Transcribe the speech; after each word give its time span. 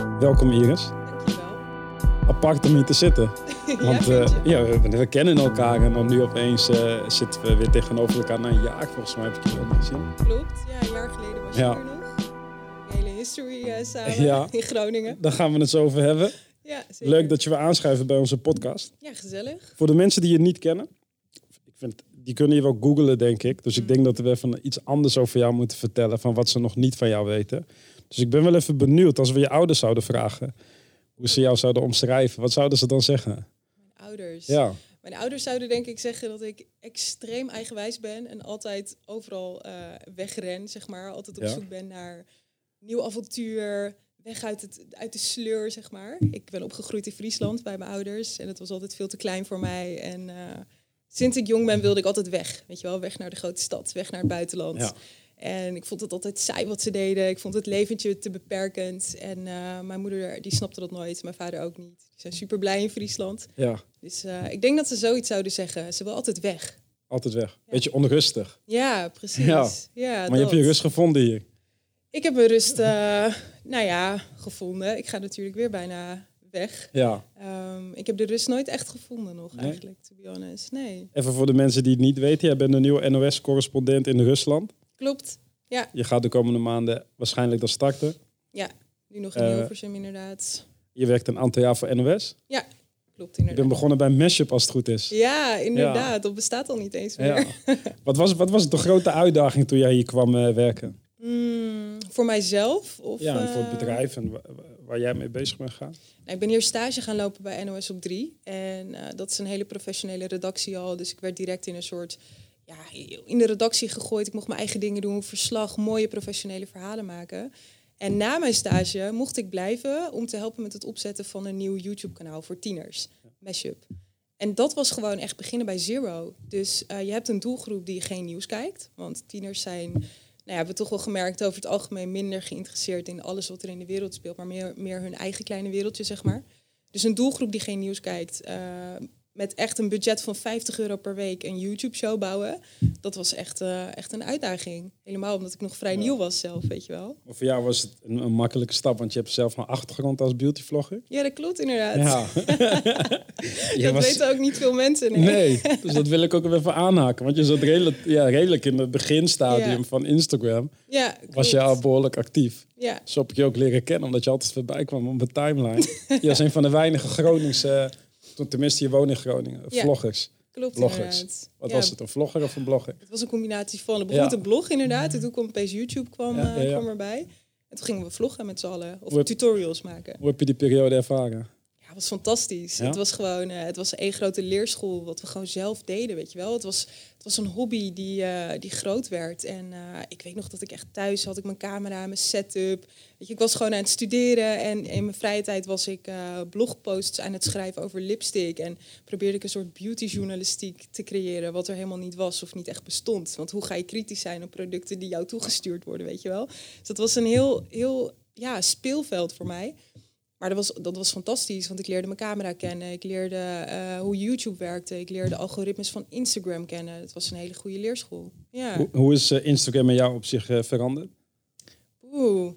Welkom 0.00 0.50
Iris. 0.52 0.88
Dankjewel. 0.88 1.58
Apart 2.28 2.66
om 2.66 2.74
hier 2.74 2.84
te 2.84 2.92
zitten. 2.92 3.30
Want 3.66 4.04
ja, 4.04 4.20
eh, 4.20 4.26
je? 4.44 4.50
ja, 4.50 4.62
we, 4.64 4.88
we 4.88 5.06
kennen 5.06 5.36
elkaar 5.38 5.82
en 5.82 5.92
dan 5.92 6.06
nu 6.06 6.22
opeens 6.22 6.68
eh, 6.68 7.08
zitten 7.08 7.42
we 7.42 7.56
weer 7.56 7.70
tegenover 7.70 8.16
elkaar 8.16 8.40
na 8.40 8.48
een 8.48 8.62
jaar. 8.62 8.86
Volgens 8.88 9.16
mij 9.16 9.24
heb 9.24 9.36
ik 9.36 9.44
je 9.44 9.54
wel 9.56 9.76
gezien. 9.76 10.14
Klopt. 10.24 10.52
Ja, 10.68 10.86
een 10.86 10.92
jaar 10.92 11.10
geleden 11.10 11.42
was 11.44 11.56
je 11.56 11.60
Ja. 11.62 11.74
hier 11.74 11.84
nog. 11.84 12.14
De 12.16 12.96
hele 12.96 13.08
history 13.08 13.62
eh, 13.62 13.84
samen 13.84 14.22
Ja. 14.22 14.46
in 14.50 14.62
Groningen. 14.62 15.16
Daar 15.20 15.32
gaan 15.32 15.52
we 15.52 15.58
het 15.58 15.70
zo 15.70 15.84
over 15.84 16.02
hebben. 16.02 16.30
Ja, 16.62 16.82
zeker. 16.90 17.14
Leuk 17.14 17.28
dat 17.28 17.42
je 17.42 17.50
weer 17.50 17.58
aanschuift 17.58 18.06
bij 18.06 18.16
onze 18.18 18.38
podcast. 18.38 18.92
Ja, 18.98 19.10
gezellig. 19.14 19.72
Voor 19.76 19.86
de 19.86 19.94
mensen 19.94 20.22
die 20.22 20.32
je 20.32 20.40
niet 20.40 20.58
kennen, 20.58 20.88
ik 21.64 21.72
vind, 21.76 22.02
die 22.24 22.34
kunnen 22.34 22.56
je 22.56 22.62
wel 22.62 22.76
googlen, 22.80 23.18
denk 23.18 23.42
ik. 23.42 23.62
Dus 23.62 23.76
ik 23.78 23.88
denk 23.88 24.04
dat 24.04 24.18
we 24.18 24.30
even 24.30 24.58
iets 24.62 24.84
anders 24.84 25.18
over 25.18 25.38
jou 25.38 25.52
moeten 25.52 25.78
vertellen 25.78 26.18
van 26.18 26.34
wat 26.34 26.48
ze 26.48 26.58
nog 26.58 26.76
niet 26.76 26.96
van 26.96 27.08
jou 27.08 27.26
weten. 27.26 27.66
Dus 28.10 28.18
ik 28.18 28.30
ben 28.30 28.42
wel 28.42 28.54
even 28.54 28.76
benieuwd 28.76 29.18
als 29.18 29.30
we 29.30 29.38
je 29.38 29.48
ouders 29.48 29.78
zouden 29.78 30.02
vragen 30.02 30.54
hoe 31.14 31.28
ze 31.28 31.40
jou 31.40 31.56
zouden 31.56 31.82
omschrijven. 31.82 32.40
Wat 32.40 32.52
zouden 32.52 32.78
ze 32.78 32.86
dan 32.86 33.02
zeggen? 33.02 33.46
Mijn 33.74 34.08
ouders. 34.08 34.46
Ja, 34.46 34.72
Mijn 35.02 35.14
ouders 35.14 35.42
zouden 35.42 35.68
denk 35.68 35.86
ik 35.86 35.98
zeggen 35.98 36.28
dat 36.28 36.42
ik 36.42 36.66
extreem 36.80 37.48
eigenwijs 37.48 38.00
ben 38.00 38.26
en 38.26 38.42
altijd 38.42 38.96
overal 39.04 39.62
eh, 39.62 39.72
wegren, 40.14 40.68
zeg 40.68 40.86
maar. 40.88 41.12
Altijd 41.12 41.36
op 41.36 41.42
Ja. 41.42 41.48
zoek 41.48 41.68
ben 41.68 41.86
naar 41.86 42.26
nieuw 42.78 43.04
avontuur, 43.04 43.96
weg 44.22 44.44
uit, 44.44 44.60
het, 44.60 44.84
uit 44.90 45.12
de 45.12 45.18
sleur, 45.18 45.70
zeg 45.70 45.90
maar. 45.90 46.16
Ik 46.30 46.50
ben 46.50 46.62
opgegroeid 46.62 47.06
in 47.06 47.12
Friesland 47.12 47.62
bij 47.62 47.78
mijn 47.78 47.90
ouders 47.90 48.38
en 48.38 48.48
het 48.48 48.58
was 48.58 48.70
altijd 48.70 48.94
veel 48.94 49.08
te 49.08 49.16
klein 49.16 49.46
voor 49.46 49.60
mij. 49.60 50.00
En 50.00 50.28
eh, 50.28 50.36
sinds 51.08 51.36
ik 51.36 51.46
jong 51.46 51.66
ben 51.66 51.80
wilde 51.80 52.00
ik 52.00 52.06
altijd 52.06 52.28
weg, 52.28 52.64
weet 52.66 52.80
je 52.80 52.86
wel. 52.86 53.00
Weg 53.00 53.18
naar 53.18 53.30
de 53.30 53.36
grote 53.36 53.60
stad, 53.60 53.92
weg 53.92 54.10
naar 54.10 54.20
het 54.20 54.28
buitenland. 54.28 54.78
Ja. 54.78 54.92
En 55.40 55.76
ik 55.76 55.84
vond 55.84 56.00
het 56.00 56.12
altijd 56.12 56.38
saai 56.38 56.66
wat 56.66 56.82
ze 56.82 56.90
deden. 56.90 57.28
Ik 57.28 57.38
vond 57.38 57.54
het 57.54 57.66
leventje 57.66 58.18
te 58.18 58.30
beperkend. 58.30 59.16
En 59.18 59.46
eh, 59.46 59.80
mijn 59.80 60.00
moeder 60.00 60.42
die 60.42 60.54
snapte 60.54 60.80
dat 60.80 60.90
nooit, 60.90 61.22
mijn 61.22 61.34
vader 61.34 61.60
ook 61.60 61.76
niet. 61.76 61.98
Die 62.10 62.20
zijn 62.20 62.32
super 62.32 62.58
blij 62.58 62.82
in 62.82 62.90
Friesland. 62.90 63.46
ja, 63.54 63.80
Dus 64.00 64.24
eh, 64.24 64.52
ik 64.52 64.62
denk 64.62 64.76
dat 64.76 64.88
ze 64.88 64.96
zoiets 64.96 65.28
zouden 65.28 65.52
zeggen. 65.52 65.92
Ze 65.94 66.04
wil 66.04 66.14
altijd 66.14 66.40
weg. 66.40 66.78
altijd 67.08 67.34
weg. 67.34 67.58
Beetje 67.68 67.92
onrustig. 67.92 68.60
Ja, 68.64 69.08
precies. 69.08 69.44
Ja. 69.44 69.68
Ja, 69.94 70.28
Maar 70.28 70.38
je 70.38 70.44
hebt 70.44 70.56
je 70.56 70.62
rust 70.62 70.80
gevonden 70.80 71.22
hier. 71.22 71.42
Ik 72.10 72.22
heb 72.22 72.34
mijn 72.34 72.48
rust, 72.48 72.78
eh, 72.78 73.34
nou 73.64 73.84
ja, 73.84 74.22
gevonden. 74.36 74.98
Ik 74.98 75.06
ga 75.08 75.18
natuurlijk 75.18 75.56
weer 75.56 75.70
bijna 75.70 76.26
weg. 76.50 76.88
Ja. 76.92 77.24
Ehm, 77.38 77.92
ik 77.92 78.06
heb 78.06 78.16
de 78.16 78.26
rust 78.26 78.48
nooit 78.48 78.68
echt 78.68 78.88
gevonden 78.88 79.36
nog, 79.36 79.54
Nee? 79.54 79.64
eigenlijk, 79.64 80.02
to 80.02 80.14
be 80.22 80.28
honest. 80.28 80.72
Nee, 80.72 81.08
Even 81.12 81.32
voor 81.32 81.46
de 81.46 81.52
mensen 81.52 81.82
die 81.82 81.92
het 81.92 82.00
niet 82.00 82.18
weten. 82.18 82.48
Jij 82.48 82.56
bent 82.56 82.74
een 82.74 82.80
nieuwe 82.82 83.08
NOS-correspondent 83.08 84.06
in 84.06 84.20
Rusland. 84.20 84.72
Klopt. 85.04 85.38
Ja, 85.66 85.88
Je 85.92 86.04
gaat 86.04 86.22
de 86.22 86.28
komende 86.28 86.58
maanden 86.58 87.04
waarschijnlijk 87.16 87.60
dan 87.60 87.68
starten. 87.68 88.14
nu 89.08 89.18
nog 89.20 89.36
in 89.36 89.42
Eh, 89.42 89.54
Hilversum 89.54 89.94
inderdaad. 89.94 90.66
Je 90.92 91.06
werkt 91.06 91.28
een 91.28 91.38
aantal 91.38 91.62
jaar 91.62 91.76
voor 91.76 91.96
NOS. 91.96 92.34
Klopt 92.46 93.36
Je 93.36 93.42
bent 93.42 93.48
inderdaad. 93.58 93.68
begonnen 93.68 93.98
bij 93.98 94.08
Mashup 94.10 94.52
als 94.52 94.62
het 94.62 94.70
goed 94.70 94.88
is. 94.88 95.08
Ja, 95.08 95.56
inderdaad. 95.56 96.22
Dat 96.22 96.34
bestaat 96.34 96.68
al 96.68 96.76
niet 96.76 96.94
eens 96.94 97.16
meer. 97.16 97.26
Ja. 97.66 97.74
wat, 98.04 98.16
was, 98.16 98.32
wat 98.34 98.50
was 98.50 98.68
de 98.68 98.76
grote 98.76 99.10
uitdaging 99.12 99.68
toen 99.68 99.78
jij 99.78 99.92
hier 99.92 100.04
kwam 100.04 100.36
eh, 100.36 100.54
werken? 100.54 101.00
Mm, 101.16 101.98
voor 102.08 102.24
mijzelf? 102.24 102.98
Of, 103.00 103.20
ja, 103.20 103.40
en 103.40 103.48
voor 103.48 103.62
het 103.62 103.72
eh, 103.72 103.78
bedrijf 103.78 104.16
en 104.16 104.30
wa- 104.30 104.40
waar 104.84 104.98
jij 105.00 105.14
mee 105.14 105.28
bezig 105.28 105.56
bent 105.56 105.70
gegaan? 105.70 105.94
Nou, 106.24 106.32
ik 106.32 106.38
ben 106.38 106.48
hier 106.48 106.62
stage 106.62 107.00
gaan 107.00 107.16
lopen 107.16 107.42
bij 107.42 107.64
NOS 107.64 107.90
op 107.90 108.00
3. 108.00 108.36
En 108.42 108.94
dat 109.16 109.30
is 109.30 109.38
een 109.38 109.46
hele 109.46 109.64
professionele 109.64 110.26
redactie 110.26 110.78
al. 110.78 110.96
Dus 110.96 111.12
ik 111.12 111.20
werd 111.20 111.36
direct 111.36 111.66
in 111.66 111.74
een 111.74 111.82
soort... 111.82 112.18
Ja, 112.70 113.00
in 113.24 113.38
de 113.38 113.46
redactie 113.46 113.88
gegooid. 113.88 114.26
Ik 114.26 114.32
mocht 114.32 114.46
mijn 114.46 114.58
eigen 114.58 114.80
dingen 114.80 115.02
doen. 115.02 115.22
Verslag, 115.22 115.76
mooie 115.76 116.08
professionele 116.08 116.66
verhalen 116.66 117.04
maken. 117.04 117.52
En 117.96 118.16
na 118.16 118.38
mijn 118.38 118.54
stage 118.54 119.10
mocht 119.12 119.36
ik 119.36 119.50
blijven 119.50 120.12
om 120.12 120.26
te 120.26 120.36
helpen 120.36 120.62
met 120.62 120.72
het 120.72 120.84
opzetten 120.84 121.24
van 121.24 121.46
een 121.46 121.56
nieuw 121.56 121.76
YouTube-kanaal 121.76 122.42
voor 122.42 122.58
tieners. 122.58 123.08
Mashup. 123.38 123.86
En 124.36 124.54
dat 124.54 124.74
was 124.74 124.90
gewoon 124.90 125.18
echt 125.18 125.36
beginnen 125.36 125.66
bij 125.66 125.78
zero. 125.78 126.34
Dus 126.48 126.86
eh, 126.86 127.02
je 127.02 127.12
hebt 127.12 127.28
een 127.28 127.40
doelgroep 127.40 127.86
die 127.86 128.00
geen 128.00 128.24
nieuws 128.24 128.46
kijkt. 128.46 128.90
Want 128.94 129.22
tieners 129.26 129.60
zijn, 129.60 129.92
nou 129.92 130.04
ja, 130.44 130.54
hebben 130.54 130.66
we 130.74 130.80
toch 130.80 130.88
wel 130.88 130.98
gemerkt, 130.98 131.44
over 131.44 131.54
het 131.54 131.70
algemeen 131.70 132.10
minder 132.12 132.42
geïnteresseerd 132.42 133.08
in 133.08 133.22
alles 133.22 133.48
wat 133.48 133.62
er 133.62 133.68
in 133.68 133.78
de 133.78 133.86
wereld 133.86 134.14
speelt. 134.14 134.36
Maar 134.36 134.46
meer, 134.46 134.72
meer 134.76 135.00
hun 135.00 135.14
eigen 135.14 135.44
kleine 135.44 135.70
wereldje, 135.70 136.04
zeg 136.04 136.22
maar. 136.22 136.44
Dus 136.90 137.02
een 137.02 137.14
doelgroep 137.14 137.52
die 137.52 137.60
geen 137.60 137.78
nieuws 137.78 138.00
kijkt. 138.00 138.40
eh, 138.40 138.96
met 139.40 139.54
echt 139.54 139.78
een 139.78 139.88
budget 139.88 140.22
van 140.22 140.34
50 140.36 140.78
euro 140.78 140.96
per 140.96 141.14
week 141.14 141.42
een 141.42 141.58
YouTube-show 141.58 142.18
bouwen. 142.18 142.58
Dat 143.00 143.14
was 143.14 143.34
echt, 143.34 143.60
eh, 143.60 143.96
echt 143.96 144.12
een 144.12 144.24
uitdaging. 144.24 144.90
Helemaal 145.04 145.36
omdat 145.36 145.52
ik 145.52 145.60
nog 145.60 145.76
vrij 145.76 145.96
nieuw 145.96 146.16
was 146.16 146.40
zelf, 146.40 146.64
weet 146.68 146.86
je 146.86 146.92
wel. 146.92 147.16
Maar 147.24 147.34
voor 147.34 147.46
jou 147.46 147.62
was 147.64 147.80
het 147.82 147.90
een, 148.08 148.16
een 148.16 148.32
makkelijke 148.32 148.72
stap, 148.72 148.98
want 148.98 149.12
je 149.12 149.18
hebt 149.18 149.30
zelf 149.32 149.56
een 149.56 149.64
achtergrond 149.64 150.20
als 150.20 150.36
beautyvlogger. 150.36 151.00
Ja, 151.08 151.22
dat 151.22 151.32
klopt 151.32 151.60
inderdaad. 151.60 151.96
Ja. 151.96 152.26
Dat 153.82 153.92
was- 153.92 154.06
weten 154.06 154.30
ook 154.30 154.38
niet 154.38 154.56
veel 154.56 154.72
mensen. 154.72 155.12
Nee. 155.12 155.20
Nee, 155.22 155.60
dus 155.82 155.92
dat 155.94 156.08
wil 156.08 156.22
ik 156.22 156.34
ook 156.34 156.52
even 156.52 156.74
aanhaken. 156.74 157.24
Want 157.24 157.36
je 157.36 157.44
zat 157.44 157.58
redelijk, 157.58 157.96
ja, 158.04 158.24
redelijk 158.28 158.64
in 158.64 158.78
het 158.78 158.90
beginstadium 158.90 159.78
Ja. 159.78 159.82
van 159.82 160.06
Instagram. 160.06 160.70
Ja, 160.88 161.16
Was 161.30 161.50
je 161.50 161.60
al 161.60 161.78
behoorlijk 161.78 162.16
actief. 162.16 162.66
Ja, 162.76 163.00
Zo 163.04 163.20
heb 163.20 163.30
ik 163.30 163.36
je 163.36 163.44
ook 163.44 163.56
leren 163.56 163.82
kennen, 163.84 164.06
omdat 164.06 164.24
je 164.24 164.30
altijd 164.30 164.52
voorbij 164.52 164.84
kwam 164.84 165.08
op 165.08 165.16
mijn 165.16 165.32
timeline. 165.32 165.86
je 166.22 166.28
was 166.28 166.38
een 166.38 166.50
van 166.50 166.62
de 166.62 166.70
weinige 166.70 167.08
Groningse, 167.08 167.90
tenminste 168.48 168.84
je 168.84 168.90
woont 168.90 169.10
in 169.10 169.16
Groningen, 169.16 169.62
Ja. 169.68 169.82
vloggers. 169.82 170.30
klopt 170.50 170.76
Vloggers. 170.76 171.20
inderdaad. 171.20 171.50
Wat 171.58 171.70
Ja, 171.70 171.76
was 171.76 171.90
het, 171.90 172.00
een 172.00 172.08
vlogger 172.08 172.42
of 172.42 172.56
een 172.56 172.64
blogger? 172.64 172.94
Het 172.98 173.08
was 173.08 173.20
een 173.20 173.28
combinatie 173.28 173.80
van. 173.80 173.98
Het 173.98 174.06
begon 174.06 174.22
met 174.22 174.32
een 174.32 174.40
blog 174.40 174.68
inderdaad. 174.70 175.14
En 175.14 175.20
toen 175.20 175.30
kwam 175.30 175.46
opeens 175.46 175.72
YouTube 175.72 176.10
kwam, 176.10 176.38
eh, 176.38 176.68
kwam 176.68 176.88
erbij. 176.88 177.18
En 177.68 177.76
toen 177.76 177.84
gingen 177.86 178.02
we 178.04 178.10
vloggen 178.10 178.46
met 178.46 178.60
z'n 178.60 178.66
allen. 178.66 178.98
Of 179.02 179.12
Hoe- 179.12 179.22
tutorials 179.22 179.82
maken. 179.82 180.16
Hoe 180.18 180.26
heb 180.28 180.38
je 180.38 180.46
die 180.46 180.54
periode 180.54 180.94
ervaren? 180.94 181.46
Ja, 181.90 181.96
was 181.96 182.06
fantastisch. 182.06 182.76
Ja? 182.76 182.86
Het 182.86 182.96
was 182.96 183.12
gewoon, 183.12 183.50
eh, 183.50 183.62
het 183.62 183.76
was 183.76 183.94
één 183.94 184.12
grote 184.12 184.42
leerschool 184.42 185.04
wat 185.04 185.20
we 185.20 185.26
gewoon 185.26 185.46
zelf 185.46 185.82
deden, 185.82 186.16
weet 186.16 186.32
je 186.32 186.38
wel. 186.38 186.52
Het 186.52 186.62
was, 186.62 186.80
het 187.14 187.24
was 187.24 187.36
een 187.36 187.46
hobby 187.46 187.92
die, 187.92 188.24
eh, 188.24 188.60
die 188.60 188.70
groot 188.70 189.08
werd. 189.08 189.44
En 189.44 189.72
eh, 189.72 189.78
ik 190.08 190.22
weet 190.22 190.34
nog 190.34 190.48
dat 190.48 190.62
ik 190.62 190.72
echt 190.72 190.86
thuis 190.92 191.24
had 191.24 191.38
ik 191.38 191.44
mijn 191.44 191.56
camera, 191.56 192.06
mijn 192.06 192.18
setup. 192.18 192.86
Weet 193.18 193.28
je, 193.28 193.32
ik 193.32 193.38
was 193.38 193.54
gewoon 193.54 193.72
aan 193.72 193.78
het 193.78 193.88
studeren 193.88 194.58
en 194.58 194.86
in 194.86 195.04
mijn 195.04 195.16
vrije 195.16 195.42
tijd 195.42 195.66
was 195.66 195.88
ik 195.88 196.10
blogposts 196.50 197.20
aan 197.20 197.32
het 197.32 197.44
schrijven 197.44 197.82
over 197.82 198.00
lipstick. 198.00 198.58
En 198.58 198.78
probeerde 199.04 199.36
ik 199.36 199.42
een 199.42 199.50
soort 199.50 199.72
beautyjournalistiek 199.72 200.86
te 200.90 201.02
creëren, 201.02 201.52
wat 201.52 201.68
er 201.68 201.74
helemaal 201.74 201.98
niet 201.98 202.14
was 202.14 202.42
of 202.42 202.54
niet 202.54 202.68
echt 202.68 202.84
bestond. 202.84 203.34
Want 203.36 203.50
hoe 203.50 203.64
ga 203.64 203.74
je 203.74 203.82
kritisch 203.82 204.20
zijn 204.20 204.42
op 204.42 204.50
producten 204.50 204.98
die 204.98 205.08
jou 205.08 205.26
toegestuurd 205.26 205.84
worden, 205.84 206.06
weet 206.06 206.22
je 206.22 206.28
wel. 206.28 206.46
Dus 206.46 206.86
dat 206.86 206.98
was 206.98 207.14
een 207.14 207.26
heel, 207.26 207.64
heel 207.68 208.12
ja, 208.34 208.60
speelveld 208.60 209.32
voor 209.32 209.46
mij. 209.46 209.74
Maar 210.40 210.48
dat 210.48 210.58
was, 210.58 210.82
dat 210.82 210.96
was 210.96 211.10
fantastisch, 211.12 211.68
want 211.68 211.80
ik 211.80 211.86
leerde 211.86 212.06
mijn 212.06 212.18
camera 212.18 212.52
kennen. 212.52 212.92
Ik 212.92 213.02
leerde 213.02 213.36
eh, 213.36 214.00
hoe 214.00 214.16
YouTube 214.16 214.56
werkte. 214.56 215.00
Ik 215.00 215.08
leerde 215.10 215.36
algoritmes 215.36 215.90
van 215.90 216.06
Instagram 216.08 216.66
kennen. 216.66 216.94
Het 216.94 217.12
was 217.12 217.30
een 217.30 217.36
hele 217.36 217.54
goede 217.54 217.78
leerschool. 217.78 218.32
Ja. 218.50 218.76
Hoe, 218.76 218.88
hoe 218.92 219.12
is 219.12 219.30
eh, 219.30 219.44
Instagram 219.46 219.88
in 219.88 219.94
jou 219.94 220.14
op 220.14 220.24
zich 220.24 220.50
eh, 220.50 220.62
veranderd? 220.62 221.10
Oeh. 222.12 222.52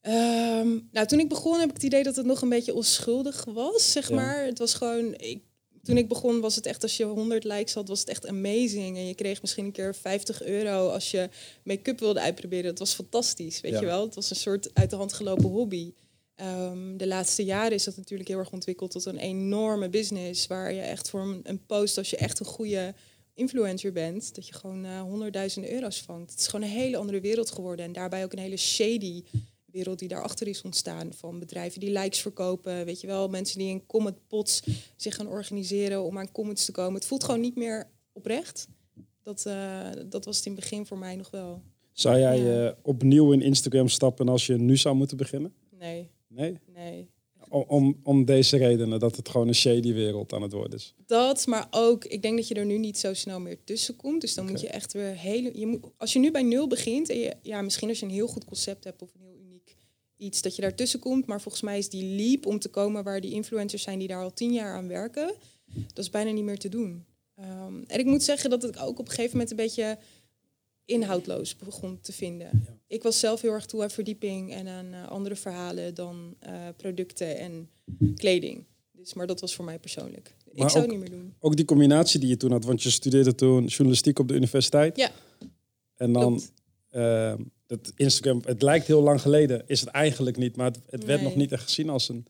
Ehm, 0.00 0.78
nou, 0.92 1.06
toen 1.06 1.20
ik 1.20 1.28
begon 1.28 1.58
heb 1.60 1.68
ik 1.68 1.74
het 1.74 1.82
idee 1.84 2.02
dat 2.02 2.16
het 2.16 2.26
nog 2.26 2.42
een 2.42 2.48
beetje 2.48 2.74
onschuldig 2.74 3.44
was, 3.44 3.92
zeg 3.92 4.08
Ja. 4.08 4.14
maar. 4.14 4.44
Het 4.44 4.58
was 4.58 4.74
gewoon... 4.74 5.14
Ik, 5.16 5.42
toen 5.82 5.96
ik 5.96 6.08
begon 6.08 6.40
was 6.40 6.54
het 6.56 6.66
echt, 6.66 6.82
als 6.82 6.96
je 6.96 7.04
100 7.04 7.44
likes 7.44 7.74
had, 7.74 7.88
was 7.88 8.00
het 8.00 8.08
echt 8.08 8.26
amazing. 8.26 8.96
En 8.96 9.06
je 9.06 9.14
kreeg 9.14 9.40
misschien 9.40 9.64
een 9.64 9.72
keer 9.72 9.94
50 9.94 10.42
euro 10.42 10.88
als 10.88 11.10
je 11.10 11.28
make-up 11.64 12.00
wilde 12.00 12.20
uitproberen. 12.20 12.64
Dat 12.64 12.78
was 12.78 12.94
fantastisch, 12.94 13.60
weet 13.60 13.72
Ja. 13.72 13.80
je 13.80 13.86
wel. 13.86 14.04
Het 14.04 14.14
was 14.14 14.30
een 14.30 14.36
soort 14.36 14.70
uit 14.74 14.90
de 14.90 14.96
hand 14.96 15.12
gelopen 15.12 15.48
hobby. 15.48 15.92
Ehm, 16.36 16.96
de 16.96 17.06
laatste 17.06 17.44
jaren 17.44 17.72
is 17.72 17.84
dat 17.84 17.96
natuurlijk 17.96 18.28
heel 18.28 18.38
erg 18.38 18.52
ontwikkeld 18.52 18.90
tot 18.90 19.04
een 19.04 19.18
enorme 19.18 19.88
business. 19.88 20.46
Waar 20.46 20.72
je 20.72 20.80
echt 20.80 21.10
voor 21.10 21.20
een, 21.20 21.40
een 21.42 21.66
post, 21.66 21.98
als 21.98 22.10
je 22.10 22.16
echt 22.16 22.40
een 22.40 22.46
goede 22.46 22.94
influencer 23.34 23.92
bent, 23.92 24.34
dat 24.34 24.46
je 24.46 24.54
gewoon 24.54 24.84
eh, 24.84 25.00
honderdduizenden 25.00 25.72
euro's 25.72 26.00
vangt. 26.02 26.30
Het 26.30 26.40
is 26.40 26.46
gewoon 26.46 26.64
een 26.66 26.74
hele 26.74 26.96
andere 26.96 27.20
wereld 27.20 27.50
geworden. 27.50 27.84
En 27.84 27.92
daarbij 27.92 28.24
ook 28.24 28.32
een 28.32 28.38
hele 28.38 28.56
shady 28.56 29.22
wereld 29.64 29.98
die 29.98 30.08
daarachter 30.08 30.46
is 30.48 30.62
ontstaan. 30.62 31.12
Van 31.12 31.38
bedrijven 31.38 31.80
die 31.80 31.90
likes 31.90 32.20
verkopen. 32.20 32.84
Weet 32.84 33.00
je 33.00 33.06
wel, 33.06 33.28
mensen 33.28 33.58
die 33.58 33.68
in 33.68 33.86
commentpots 33.86 34.62
zich 34.96 35.14
gaan 35.14 35.28
organiseren 35.28 36.02
om 36.02 36.18
aan 36.18 36.32
comments 36.32 36.64
te 36.64 36.72
komen. 36.72 36.94
Het 36.94 37.06
voelt 37.06 37.24
gewoon 37.24 37.40
niet 37.40 37.56
meer 37.56 37.90
oprecht. 38.12 38.68
Dat, 39.22 39.46
eh, 39.46 39.80
dat 40.06 40.24
was 40.24 40.36
het 40.36 40.46
in 40.46 40.52
het 40.52 40.60
begin 40.60 40.86
voor 40.86 40.98
mij 40.98 41.16
nog 41.16 41.30
wel. 41.30 41.62
Zou 41.92 42.18
jij 42.18 42.38
Ja. 42.38 42.66
eh, 42.68 42.72
opnieuw 42.82 43.32
in 43.32 43.42
Instagram 43.42 43.88
stappen 43.88 44.28
als 44.28 44.46
je 44.46 44.56
nu 44.56 44.76
zou 44.76 44.94
moeten 44.96 45.16
beginnen? 45.16 45.54
Nee, 45.78 46.10
Nee? 46.36 46.58
nee. 46.74 47.10
Om, 47.48 47.64
om, 47.68 48.00
om 48.02 48.24
deze 48.24 48.56
redenen, 48.56 49.00
dat 49.00 49.16
het 49.16 49.28
gewoon 49.28 49.48
een 49.48 49.54
shady 49.54 49.92
wereld 49.92 50.32
aan 50.32 50.42
het 50.42 50.52
worden 50.52 50.78
is. 50.78 50.94
Dat, 51.06 51.46
maar 51.46 51.66
ook, 51.70 52.04
ik 52.04 52.22
denk 52.22 52.36
dat 52.36 52.48
je 52.48 52.54
er 52.54 52.66
nu 52.66 52.78
niet 52.78 52.98
zo 52.98 53.14
snel 53.14 53.40
meer 53.40 53.64
tussen 53.64 53.96
komt. 53.96 54.20
Dus 54.20 54.34
dan 54.34 54.46
moet 54.46 54.60
je 54.60 54.68
echt 54.68 54.92
weer 54.92 55.16
hele. 55.16 55.58
Je 55.58 55.66
moet, 55.66 55.84
als 55.96 56.12
je 56.12 56.18
nu 56.18 56.30
bij 56.30 56.42
nul 56.42 56.66
begint, 56.66 57.10
en 57.10 57.18
je, 57.18 57.36
ja, 57.42 57.62
misschien 57.62 57.88
als 57.88 57.98
je 58.00 58.06
een 58.06 58.12
heel 58.12 58.26
goed 58.26 58.44
concept 58.44 58.84
hebt 58.84 59.02
of 59.02 59.14
een 59.14 59.20
heel 59.20 59.36
uniek 59.38 59.76
iets, 60.16 60.42
dat 60.42 60.56
je 60.56 60.62
daartussen 60.62 61.00
komt. 61.00 61.26
Maar 61.26 61.40
volgens 61.40 61.62
mij 61.62 61.78
is 61.78 61.88
die 61.88 62.04
leap 62.04 62.46
om 62.46 62.58
te 62.58 62.68
komen 62.68 63.04
waar 63.04 63.20
die 63.20 63.32
influencers 63.32 63.82
zijn 63.82 63.98
die 63.98 64.08
daar 64.08 64.22
al 64.22 64.32
tien 64.32 64.52
jaar 64.52 64.76
aan 64.76 64.88
werken, 64.88 65.34
dat 65.86 66.04
is 66.04 66.10
bijna 66.10 66.30
niet 66.30 66.44
meer 66.44 66.58
te 66.58 66.68
doen. 66.68 67.04
Ehm, 67.34 67.82
en 67.86 67.98
ik 67.98 68.06
moet 68.06 68.22
zeggen 68.22 68.50
dat 68.50 68.64
ik 68.64 68.82
ook 68.82 68.98
op 68.98 69.06
een 69.06 69.14
gegeven 69.14 69.30
moment 69.30 69.50
een 69.50 69.56
beetje 69.56 69.98
inhoudloos 70.86 71.56
begon 71.56 71.98
te 72.00 72.12
vinden. 72.12 72.66
Ik 72.86 73.02
was 73.02 73.18
zelf 73.20 73.40
heel 73.40 73.52
erg 73.52 73.66
toe 73.66 73.82
aan 73.82 73.90
verdieping 73.90 74.52
en 74.52 74.66
aan 74.68 74.92
eh, 74.92 75.08
andere 75.08 75.36
verhalen 75.36 75.94
dan 75.94 76.34
eh, 76.38 76.52
producten 76.76 77.38
en 77.38 77.68
kleding. 78.14 78.64
Dus, 78.92 79.14
maar 79.14 79.26
dat 79.26 79.40
was 79.40 79.54
voor 79.54 79.64
mij 79.64 79.78
persoonlijk. 79.78 80.34
Maar 80.52 80.64
ik 80.64 80.70
zou 80.70 80.84
ook- 80.84 80.90
het 80.92 81.00
niet 81.00 81.10
meer 81.10 81.18
doen. 81.20 81.34
Ook 81.40 81.56
die 81.56 81.64
combinatie 81.64 82.20
die 82.20 82.28
je 82.28 82.36
toen 82.36 82.50
had, 82.52 82.64
want 82.64 82.82
je 82.82 82.90
studeerde 82.90 83.34
toen 83.34 83.64
journalistiek 83.64 84.18
op 84.18 84.28
de 84.28 84.34
universiteit. 84.34 84.96
Ja. 84.96 85.10
En 85.94 86.12
dan 86.12 86.40
eh, 86.88 87.34
dat 87.66 87.92
Instagram, 87.96 88.40
het 88.44 88.62
lijkt 88.62 88.86
heel 88.86 89.02
lang 89.02 89.20
geleden, 89.20 89.62
is 89.66 89.80
het 89.80 89.88
eigenlijk 89.88 90.36
niet, 90.36 90.56
maar 90.56 90.66
het, 90.66 90.80
het 90.86 91.04
werd 91.04 91.20
Nee. 91.20 91.28
nog 91.28 91.38
niet 91.38 91.52
echt 91.52 91.62
gezien 91.62 91.88
als 91.88 92.08
een, 92.08 92.26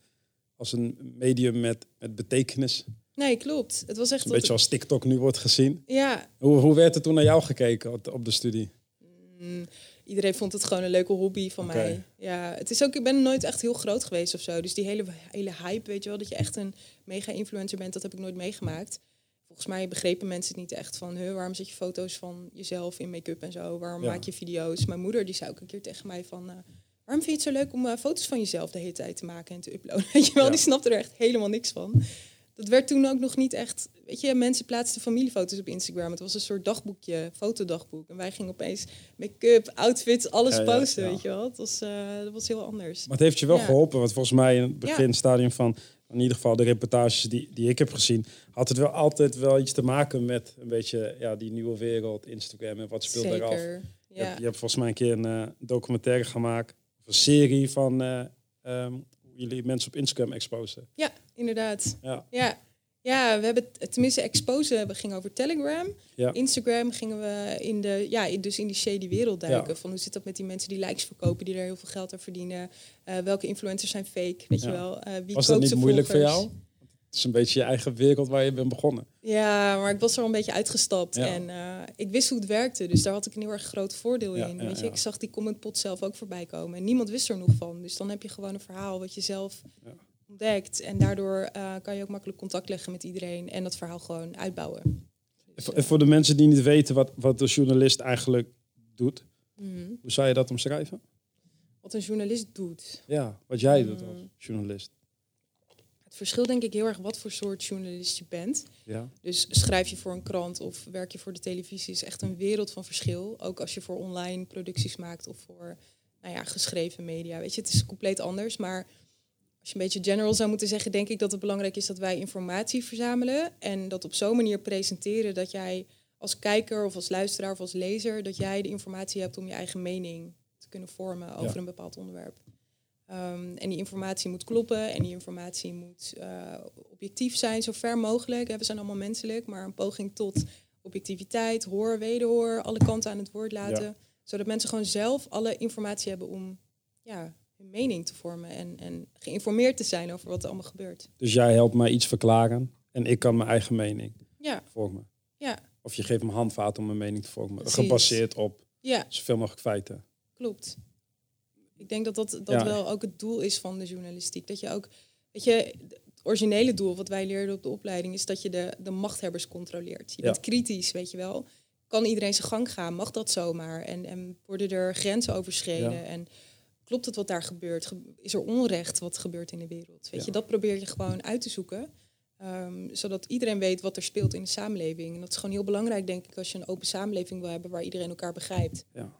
als 0.55 0.71
een 0.71 0.97
medium 1.17 1.59
met, 1.59 1.85
met 1.99 2.15
betekenis. 2.15 2.85
Nee, 3.17 3.37
klopt. 3.37 3.83
Het 3.87 3.97
was 3.97 4.11
echt 4.11 4.25
Een 4.25 4.31
beetje 4.31 4.51
als 4.53 4.67
TikTok 4.67 5.05
nu 5.05 5.19
wordt 5.19 5.37
gezien. 5.37 5.83
ja, 5.85 6.29
Hoe, 6.37 6.57
hoe 6.57 6.75
werd 6.75 6.95
er 6.95 7.01
toen 7.01 7.13
naar 7.13 7.23
jou 7.23 7.41
gekeken 7.43 7.91
op 7.91 8.03
de, 8.03 8.13
op 8.13 8.25
de 8.25 8.31
studie? 8.31 8.69
Mm, 9.39 9.65
iedereen 10.03 10.33
vond 10.35 10.51
het 10.53 10.63
gewoon 10.63 10.83
een 10.83 10.89
leuke 10.89 11.13
hobby 11.13 11.49
van 11.49 11.65
mij. 11.65 12.03
Ja, 12.17 12.53
het 12.57 12.69
is 12.71 12.83
ook, 12.83 12.95
ik 12.95 13.03
ben 13.03 13.21
nooit 13.21 13.43
echt 13.43 13.61
heel 13.61 13.73
groot 13.73 14.03
geweest 14.03 14.33
of 14.33 14.41
zo. 14.41 14.61
Dus 14.61 14.73
die 14.73 14.85
hele, 14.85 15.03
hele 15.31 15.51
hype, 15.63 15.91
weet 15.91 16.03
je 16.03 16.09
wel, 16.09 16.17
dat 16.17 16.27
je 16.27 16.35
echt 16.35 16.55
een 16.55 16.73
mega 17.03 17.31
influencer 17.31 17.77
bent, 17.77 17.93
dat 17.93 18.01
heb 18.01 18.13
ik 18.13 18.19
nooit 18.19 18.35
meegemaakt. 18.35 18.99
Volgens 19.47 19.67
mij 19.67 19.87
begrepen 19.87 20.27
mensen 20.27 20.51
het 20.55 20.61
niet 20.69 20.79
echt 20.79 20.97
van, 20.97 21.15
huh, 21.17 21.33
waarom 21.33 21.53
zet 21.53 21.69
je 21.69 21.75
foto's 21.75 22.17
van 22.17 22.49
jezelf 22.53 22.99
in 22.99 23.09
make-up 23.09 23.41
en 23.43 23.51
zo? 23.51 23.77
Waarom 23.79 24.03
Ja. 24.03 24.09
maak 24.09 24.23
je 24.23 24.33
video's? 24.33 24.85
Mijn 24.85 24.99
moeder 25.01 25.25
die 25.25 25.35
zei 25.35 25.49
ook 25.49 25.59
een 25.59 25.67
keer 25.67 25.81
tegen 25.81 26.07
mij 26.07 26.23
van, 26.25 26.49
eh, 26.49 26.55
waarom 27.05 27.23
vind 27.23 27.25
je 27.25 27.31
het 27.31 27.41
zo 27.41 27.51
leuk 27.51 27.73
om 27.73 27.85
eh, 27.85 27.97
foto's 27.97 28.27
van 28.27 28.37
jezelf 28.39 28.71
de 28.71 28.79
hele 28.79 28.91
tijd 28.91 29.17
te 29.17 29.25
maken 29.25 29.55
en 29.55 29.61
te 29.61 29.73
uploaden? 29.73 30.05
Weet 30.13 30.25
je 30.27 30.33
wel, 30.33 30.43
Ja. 30.43 30.49
die 30.49 30.59
snapte 30.59 30.89
er 30.89 30.97
echt 30.97 31.11
helemaal 31.17 31.49
niks 31.49 31.71
van. 31.71 32.03
Dat 32.57 32.67
werd 32.67 32.87
toen 32.87 33.05
ook 33.05 33.19
nog 33.19 33.35
niet 33.35 33.53
echt. 33.53 33.89
Weet 34.05 34.21
je, 34.21 34.33
mensen 34.35 34.65
plaatsten 34.65 35.01
familiefoto's 35.01 35.59
op 35.59 35.67
Instagram. 35.67 36.11
Het 36.11 36.19
was 36.19 36.33
een 36.33 36.39
soort 36.41 36.65
dagboekje, 36.65 37.31
fotodagboek. 37.35 38.09
En 38.09 38.17
wij 38.17 38.31
gingen 38.31 38.51
opeens 38.51 38.85
make-up, 39.17 39.71
outfits, 39.75 40.31
alles 40.31 40.55
Ja, 40.57 40.63
posten. 40.63 41.03
ja. 41.03 41.09
Weet 41.09 41.21
je 41.21 41.27
wel, 41.27 41.43
het 41.43 41.57
was, 41.57 41.81
eh, 41.81 41.89
dat 42.23 42.33
was 42.33 42.47
heel 42.47 42.63
anders. 42.65 42.99
Maar 43.07 43.17
het 43.17 43.25
heeft 43.25 43.39
je 43.39 43.45
wel 43.45 43.57
geholpen, 43.59 43.99
want 43.99 44.13
volgens 44.13 44.35
mij 44.35 44.55
in 44.55 44.61
het 44.61 44.79
beginstadium 44.79 45.51
van, 45.51 45.75
in 46.09 46.19
ieder 46.19 46.35
geval 46.35 46.55
de 46.55 46.63
reportages 46.63 47.21
die, 47.21 47.49
die 47.53 47.69
ik 47.69 47.77
heb 47.79 47.93
gezien, 47.93 48.25
had 48.51 48.69
het 48.69 48.77
wel 48.77 48.87
altijd 48.87 49.35
wel 49.35 49.59
iets 49.59 49.71
te 49.71 49.81
maken 49.81 50.25
met 50.25 50.55
een 50.59 50.67
beetje 50.69 51.15
ja, 51.19 51.35
die 51.35 51.51
nieuwe 51.51 51.77
wereld, 51.77 52.27
Instagram 52.27 52.79
en 52.79 52.87
wat 52.87 53.03
speelt. 53.03 53.25
Zeker. 53.25 53.81
Je, 54.07 54.15
Ja. 54.15 54.23
hebt, 54.25 54.37
je 54.37 54.43
hebt 54.43 54.57
volgens 54.57 54.79
mij 54.79 54.87
een 54.89 54.93
keer 54.93 55.11
een 55.11 55.25
eh, 55.25 55.43
documentaire 55.59 56.23
gemaakt, 56.23 56.75
of 56.99 57.07
een 57.07 57.13
serie 57.13 57.69
van 57.69 58.01
eh, 58.01 58.19
ehm, 58.61 58.93
jullie 59.37 59.63
mensen 59.65 59.87
op 59.91 59.95
Instagram 59.95 60.33
exposen. 60.33 60.87
ja, 60.95 61.11
inderdaad. 61.35 61.97
Ja, 62.01 62.25
Ja. 62.31 62.61
ja, 63.01 63.39
we 63.39 63.45
hebben 63.45 63.67
het- 63.79 63.91
tenminste 63.91 64.21
expose 64.21 64.85
we 64.87 64.93
gingen 64.95 65.17
over 65.17 65.33
Telegram. 65.33 65.87
ja. 66.15 66.33
Instagram 66.33 66.91
gingen 66.91 67.19
we 67.19 67.55
in 67.59 67.81
de, 67.81 68.07
ja, 68.09 68.37
dus 68.37 68.59
in 68.59 68.67
die 68.67 68.75
shady 68.75 69.09
wereld 69.09 69.39
duiken. 69.39 69.73
Ja. 69.73 69.79
Van 69.79 69.89
hoe 69.89 69.99
zit 69.99 70.13
dat 70.13 70.23
met 70.25 70.35
die 70.35 70.45
mensen 70.45 70.69
die 70.69 70.79
likes 70.79 71.03
verkopen, 71.03 71.45
die 71.45 71.55
er 71.55 71.63
heel 71.63 71.75
veel 71.75 71.89
geld 71.89 72.13
aan 72.13 72.19
verdienen? 72.19 72.69
Eh, 73.03 73.17
welke 73.17 73.47
influencers 73.47 73.91
zijn 73.91 74.05
fake? 74.05 74.45
Weet 74.47 74.61
je 74.61 74.71
wel? 74.71 74.99
Eh, 75.01 75.13
wie 75.25 75.35
Was 75.35 75.45
dat 75.45 75.59
niet 75.59 75.75
moeilijk 75.75 76.07
voor 76.07 76.19
jou? 76.19 76.49
Is 77.17 77.23
een 77.23 77.31
beetje 77.31 77.59
je 77.59 77.65
eigen 77.65 77.95
wereld 77.95 78.27
waar 78.27 78.43
je 78.43 78.51
bent 78.51 78.69
begonnen. 78.69 79.05
Ja, 79.19 79.77
maar 79.79 79.93
ik 79.93 79.99
was 79.99 80.13
er 80.13 80.19
al 80.19 80.25
een 80.25 80.31
beetje 80.31 80.53
uitgestapt. 80.53 81.15
Ja. 81.15 81.25
En 81.27 81.49
eh, 81.49 81.83
ik 81.95 82.09
wist 82.09 82.29
hoe 82.29 82.39
het 82.39 82.47
werkte. 82.47 82.87
Dus 82.87 83.01
daar 83.03 83.13
had 83.13 83.25
ik 83.25 83.35
een 83.35 83.41
heel 83.41 83.51
erg 83.51 83.63
groot 83.63 83.95
voordeel 83.95 84.35
Ja, 84.35 84.45
in. 84.45 84.57
ja, 84.57 84.65
Weet 84.65 84.79
je, 84.79 84.85
ik 84.85 84.97
zag 84.97 85.17
die 85.17 85.29
commentpot 85.29 85.77
zelf 85.77 86.03
ook 86.03 86.15
voorbij 86.15 86.45
komen. 86.45 86.77
En 86.77 86.83
niemand 86.83 87.09
wist 87.09 87.29
er 87.29 87.37
nog 87.37 87.49
van. 87.57 87.81
Dus 87.81 87.97
dan 87.97 88.09
heb 88.09 88.21
je 88.21 88.29
gewoon 88.29 88.53
een 88.53 88.59
verhaal 88.59 88.99
wat 88.99 89.13
je 89.13 89.21
zelf 89.21 89.61
ontdekt. 90.29 90.81
En 90.81 90.97
daardoor 90.97 91.49
eh, 91.51 91.75
kan 91.81 91.95
je 91.95 92.01
ook 92.03 92.09
makkelijk 92.09 92.37
contact 92.37 92.69
leggen 92.69 92.91
met 92.91 93.03
iedereen. 93.03 93.49
En 93.49 93.63
dat 93.63 93.77
verhaal 93.77 93.99
gewoon 93.99 94.37
uitbouwen. 94.37 95.07
Dus, 95.55 95.71
En 95.73 95.83
voor 95.83 95.99
de 95.99 96.05
mensen 96.05 96.37
die 96.37 96.47
niet 96.47 96.61
weten 96.63 96.95
wat, 96.95 97.11
wat 97.15 97.39
de 97.39 97.45
journalist 97.45 97.99
eigenlijk 97.99 98.47
doet, 98.95 99.25
mhm. 99.55 99.69
hoe 100.01 100.11
zou 100.11 100.27
je 100.27 100.33
dat 100.33 100.49
omschrijven? 100.49 101.01
Wat 101.81 101.93
een 101.93 101.99
journalist 102.01 102.47
doet. 102.55 103.03
Ja, 103.07 103.39
wat 103.47 103.59
jij 103.59 103.83
doet 103.83 104.01
als 104.01 104.19
Mm. 104.19 104.29
journalist. 104.37 104.91
Verschil 106.17 106.45
denk 106.45 106.63
ik 106.63 106.73
heel 106.73 106.85
erg 106.85 106.97
wat 106.97 107.17
voor 107.17 107.31
soort 107.31 107.63
journalist 107.63 108.17
je 108.17 108.25
bent. 108.29 108.63
Ja, 108.85 109.09
Dus 109.21 109.47
schrijf 109.49 109.87
je 109.87 109.97
voor 109.97 110.11
een 110.11 110.23
krant 110.23 110.59
of 110.59 110.83
werk 110.91 111.11
je 111.11 111.19
voor 111.19 111.33
de 111.33 111.39
televisie 111.39 111.93
is 111.93 112.03
echt 112.03 112.21
een 112.21 112.35
wereld 112.35 112.71
van 112.71 112.85
verschil. 112.85 113.35
Ook 113.39 113.59
als 113.59 113.73
je 113.73 113.81
voor 113.81 113.97
online 113.97 114.45
producties 114.45 114.95
maakt 114.95 115.27
of 115.27 115.37
voor 115.45 115.77
nou 116.21 116.33
ja, 116.35 116.43
geschreven 116.43 117.05
media. 117.05 117.39
Weet 117.39 117.55
je, 117.55 117.61
het 117.61 117.73
is 117.73 117.85
compleet 117.85 118.19
anders. 118.19 118.57
Maar 118.57 118.87
als 119.59 119.69
je 119.69 119.75
een 119.75 119.81
beetje 119.81 120.03
general 120.03 120.33
zou 120.33 120.49
moeten 120.49 120.67
zeggen, 120.67 120.91
denk 120.91 121.09
ik 121.09 121.19
dat 121.19 121.31
het 121.31 121.39
belangrijk 121.39 121.75
is 121.77 121.85
dat 121.85 121.97
wij 121.97 122.17
informatie 122.17 122.83
verzamelen. 122.83 123.51
En 123.59 123.87
dat 123.87 124.05
op 124.05 124.13
zo'n 124.13 124.35
manier 124.35 124.59
presenteren 124.59 125.33
dat 125.33 125.51
jij 125.51 125.85
als 126.17 126.39
kijker 126.39 126.85
of 126.85 126.95
als 126.95 127.09
luisteraar 127.09 127.51
of 127.51 127.59
als 127.59 127.73
lezer, 127.73 128.23
dat 128.23 128.37
jij 128.37 128.61
de 128.61 128.69
informatie 128.69 129.21
hebt 129.21 129.37
om 129.37 129.47
je 129.47 129.53
eigen 129.53 129.81
mening 129.81 130.33
te 130.57 130.69
kunnen 130.69 130.89
vormen 130.89 131.35
over 131.35 131.51
Ja. 131.53 131.55
een 131.55 131.65
bepaald 131.65 131.97
onderwerp. 131.97 132.37
Ehm, 133.07 133.55
en 133.55 133.69
die 133.69 133.77
informatie 133.77 134.29
moet 134.29 134.43
kloppen 134.43 134.93
en 134.93 135.03
die 135.03 135.11
informatie 135.11 135.73
moet 135.73 136.13
eh, 136.17 136.53
objectief 136.91 137.35
zijn, 137.35 137.61
zo 137.61 137.71
ver 137.71 137.97
mogelijk. 137.97 138.47
We 138.57 138.63
zijn 138.63 138.77
allemaal 138.77 138.95
menselijk, 138.95 139.45
maar 139.45 139.63
een 139.63 139.73
poging 139.73 140.15
tot 140.15 140.43
objectiviteit, 140.81 141.63
hoor, 141.63 141.99
wederhoor, 141.99 142.61
alle 142.61 142.77
kanten 142.77 143.11
aan 143.11 143.17
het 143.17 143.31
woord 143.31 143.51
laten. 143.51 143.83
Ja. 143.83 143.95
Zodat 144.23 144.45
mensen 144.47 144.69
gewoon 144.69 144.85
zelf 144.85 145.27
alle 145.29 145.57
informatie 145.57 146.09
hebben 146.09 146.27
om 146.27 146.59
ja, 147.01 147.33
hun 147.57 147.69
mening 147.69 148.05
te 148.05 148.15
vormen 148.15 148.49
en, 148.49 148.77
en 148.79 149.07
geïnformeerd 149.13 149.77
te 149.77 149.83
zijn 149.83 150.11
over 150.13 150.29
wat 150.29 150.41
er 150.43 150.49
allemaal 150.49 150.69
gebeurt. 150.69 151.09
Dus 151.17 151.33
jij 151.33 151.53
helpt 151.53 151.73
mij 151.75 151.89
iets 151.89 152.07
verklaren 152.07 152.73
en 152.91 153.05
ik 153.05 153.19
kan 153.19 153.37
mijn 153.37 153.49
eigen 153.49 153.75
mening 153.75 154.13
Ja, 154.39 154.63
vormen. 154.65 155.07
ja, 155.37 155.59
Of 155.81 155.93
je 155.95 156.03
geeft 156.03 156.23
me 156.23 156.31
handvaten 156.31 156.79
om 156.81 156.85
mijn 156.85 156.97
mening 156.97 157.23
te 157.23 157.31
vormen. 157.31 157.55
Precies. 157.57 157.73
Gebaseerd 157.79 158.35
op 158.35 158.65
ja, 158.79 159.05
zoveel 159.07 159.37
mogelijk 159.37 159.61
feiten. 159.61 160.03
klopt. 160.33 160.77
Ik 161.77 161.89
denk 161.89 162.05
dat 162.05 162.15
dat, 162.15 162.29
dat 162.31 162.47
Ja. 162.47 162.63
wel 162.63 162.89
ook 162.89 163.01
het 163.01 163.19
doel 163.19 163.39
is 163.39 163.59
van 163.59 163.79
de 163.79 163.85
journalistiek. 163.85 164.47
Dat 164.47 164.59
je 164.59 164.69
ook, 164.69 164.87
weet 165.31 165.43
je, 165.43 165.51
het 165.51 165.99
originele 166.23 166.73
doel 166.73 166.95
wat 166.95 167.07
wij 167.07 167.25
leerden 167.25 167.55
op 167.55 167.63
de 167.63 167.69
opleiding 167.69 168.13
is 168.13 168.25
dat 168.25 168.41
je 168.41 168.49
de, 168.49 168.73
de 168.79 168.91
machthebbers 168.91 169.47
controleert. 169.47 170.13
Je 170.15 170.21
Ja. 170.23 170.31
bent 170.31 170.39
kritisch, 170.39 170.91
weet 170.91 171.11
je 171.11 171.17
wel. 171.17 171.45
Kan 171.87 172.05
iedereen 172.05 172.33
zijn 172.33 172.47
gang 172.47 172.73
gaan? 172.73 172.93
Mag 172.93 173.11
dat 173.11 173.31
zomaar? 173.31 173.81
En, 173.81 174.05
en 174.05 174.37
worden 174.45 174.69
er 174.69 174.95
grenzen 174.95 175.33
overschreden? 175.35 175.91
Ja. 175.91 176.03
En 176.03 176.25
klopt 176.83 177.05
het 177.05 177.15
wat 177.15 177.27
daar 177.27 177.43
gebeurt? 177.43 177.85
Ge- 177.85 178.01
Is 178.21 178.33
er 178.33 178.41
onrecht 178.43 178.99
wat 178.99 179.17
gebeurt 179.17 179.51
in 179.51 179.59
de 179.59 179.67
wereld? 179.67 180.09
Weet 180.11 180.25
je, 180.25 180.31
dat 180.31 180.47
probeer 180.47 180.79
je 180.79 180.85
gewoon 180.85 181.23
uit 181.23 181.41
te 181.41 181.49
zoeken. 181.49 181.89
Ehm, 182.37 182.87
zodat 182.95 183.25
iedereen 183.25 183.59
weet 183.59 183.81
wat 183.81 183.95
er 183.97 184.03
speelt 184.03 184.33
in 184.33 184.43
de 184.43 184.49
samenleving. 184.49 185.13
En 185.15 185.19
dat 185.21 185.29
is 185.29 185.35
gewoon 185.35 185.51
heel 185.51 185.63
belangrijk, 185.63 186.07
denk 186.07 186.27
ik, 186.27 186.37
als 186.37 186.51
je 186.51 186.57
een 186.57 186.67
open 186.67 186.87
samenleving 186.87 187.41
wil 187.41 187.49
hebben 187.49 187.71
waar 187.71 187.83
iedereen 187.83 188.09
elkaar 188.09 188.33
begrijpt. 188.33 188.85
Ja. 188.93 189.19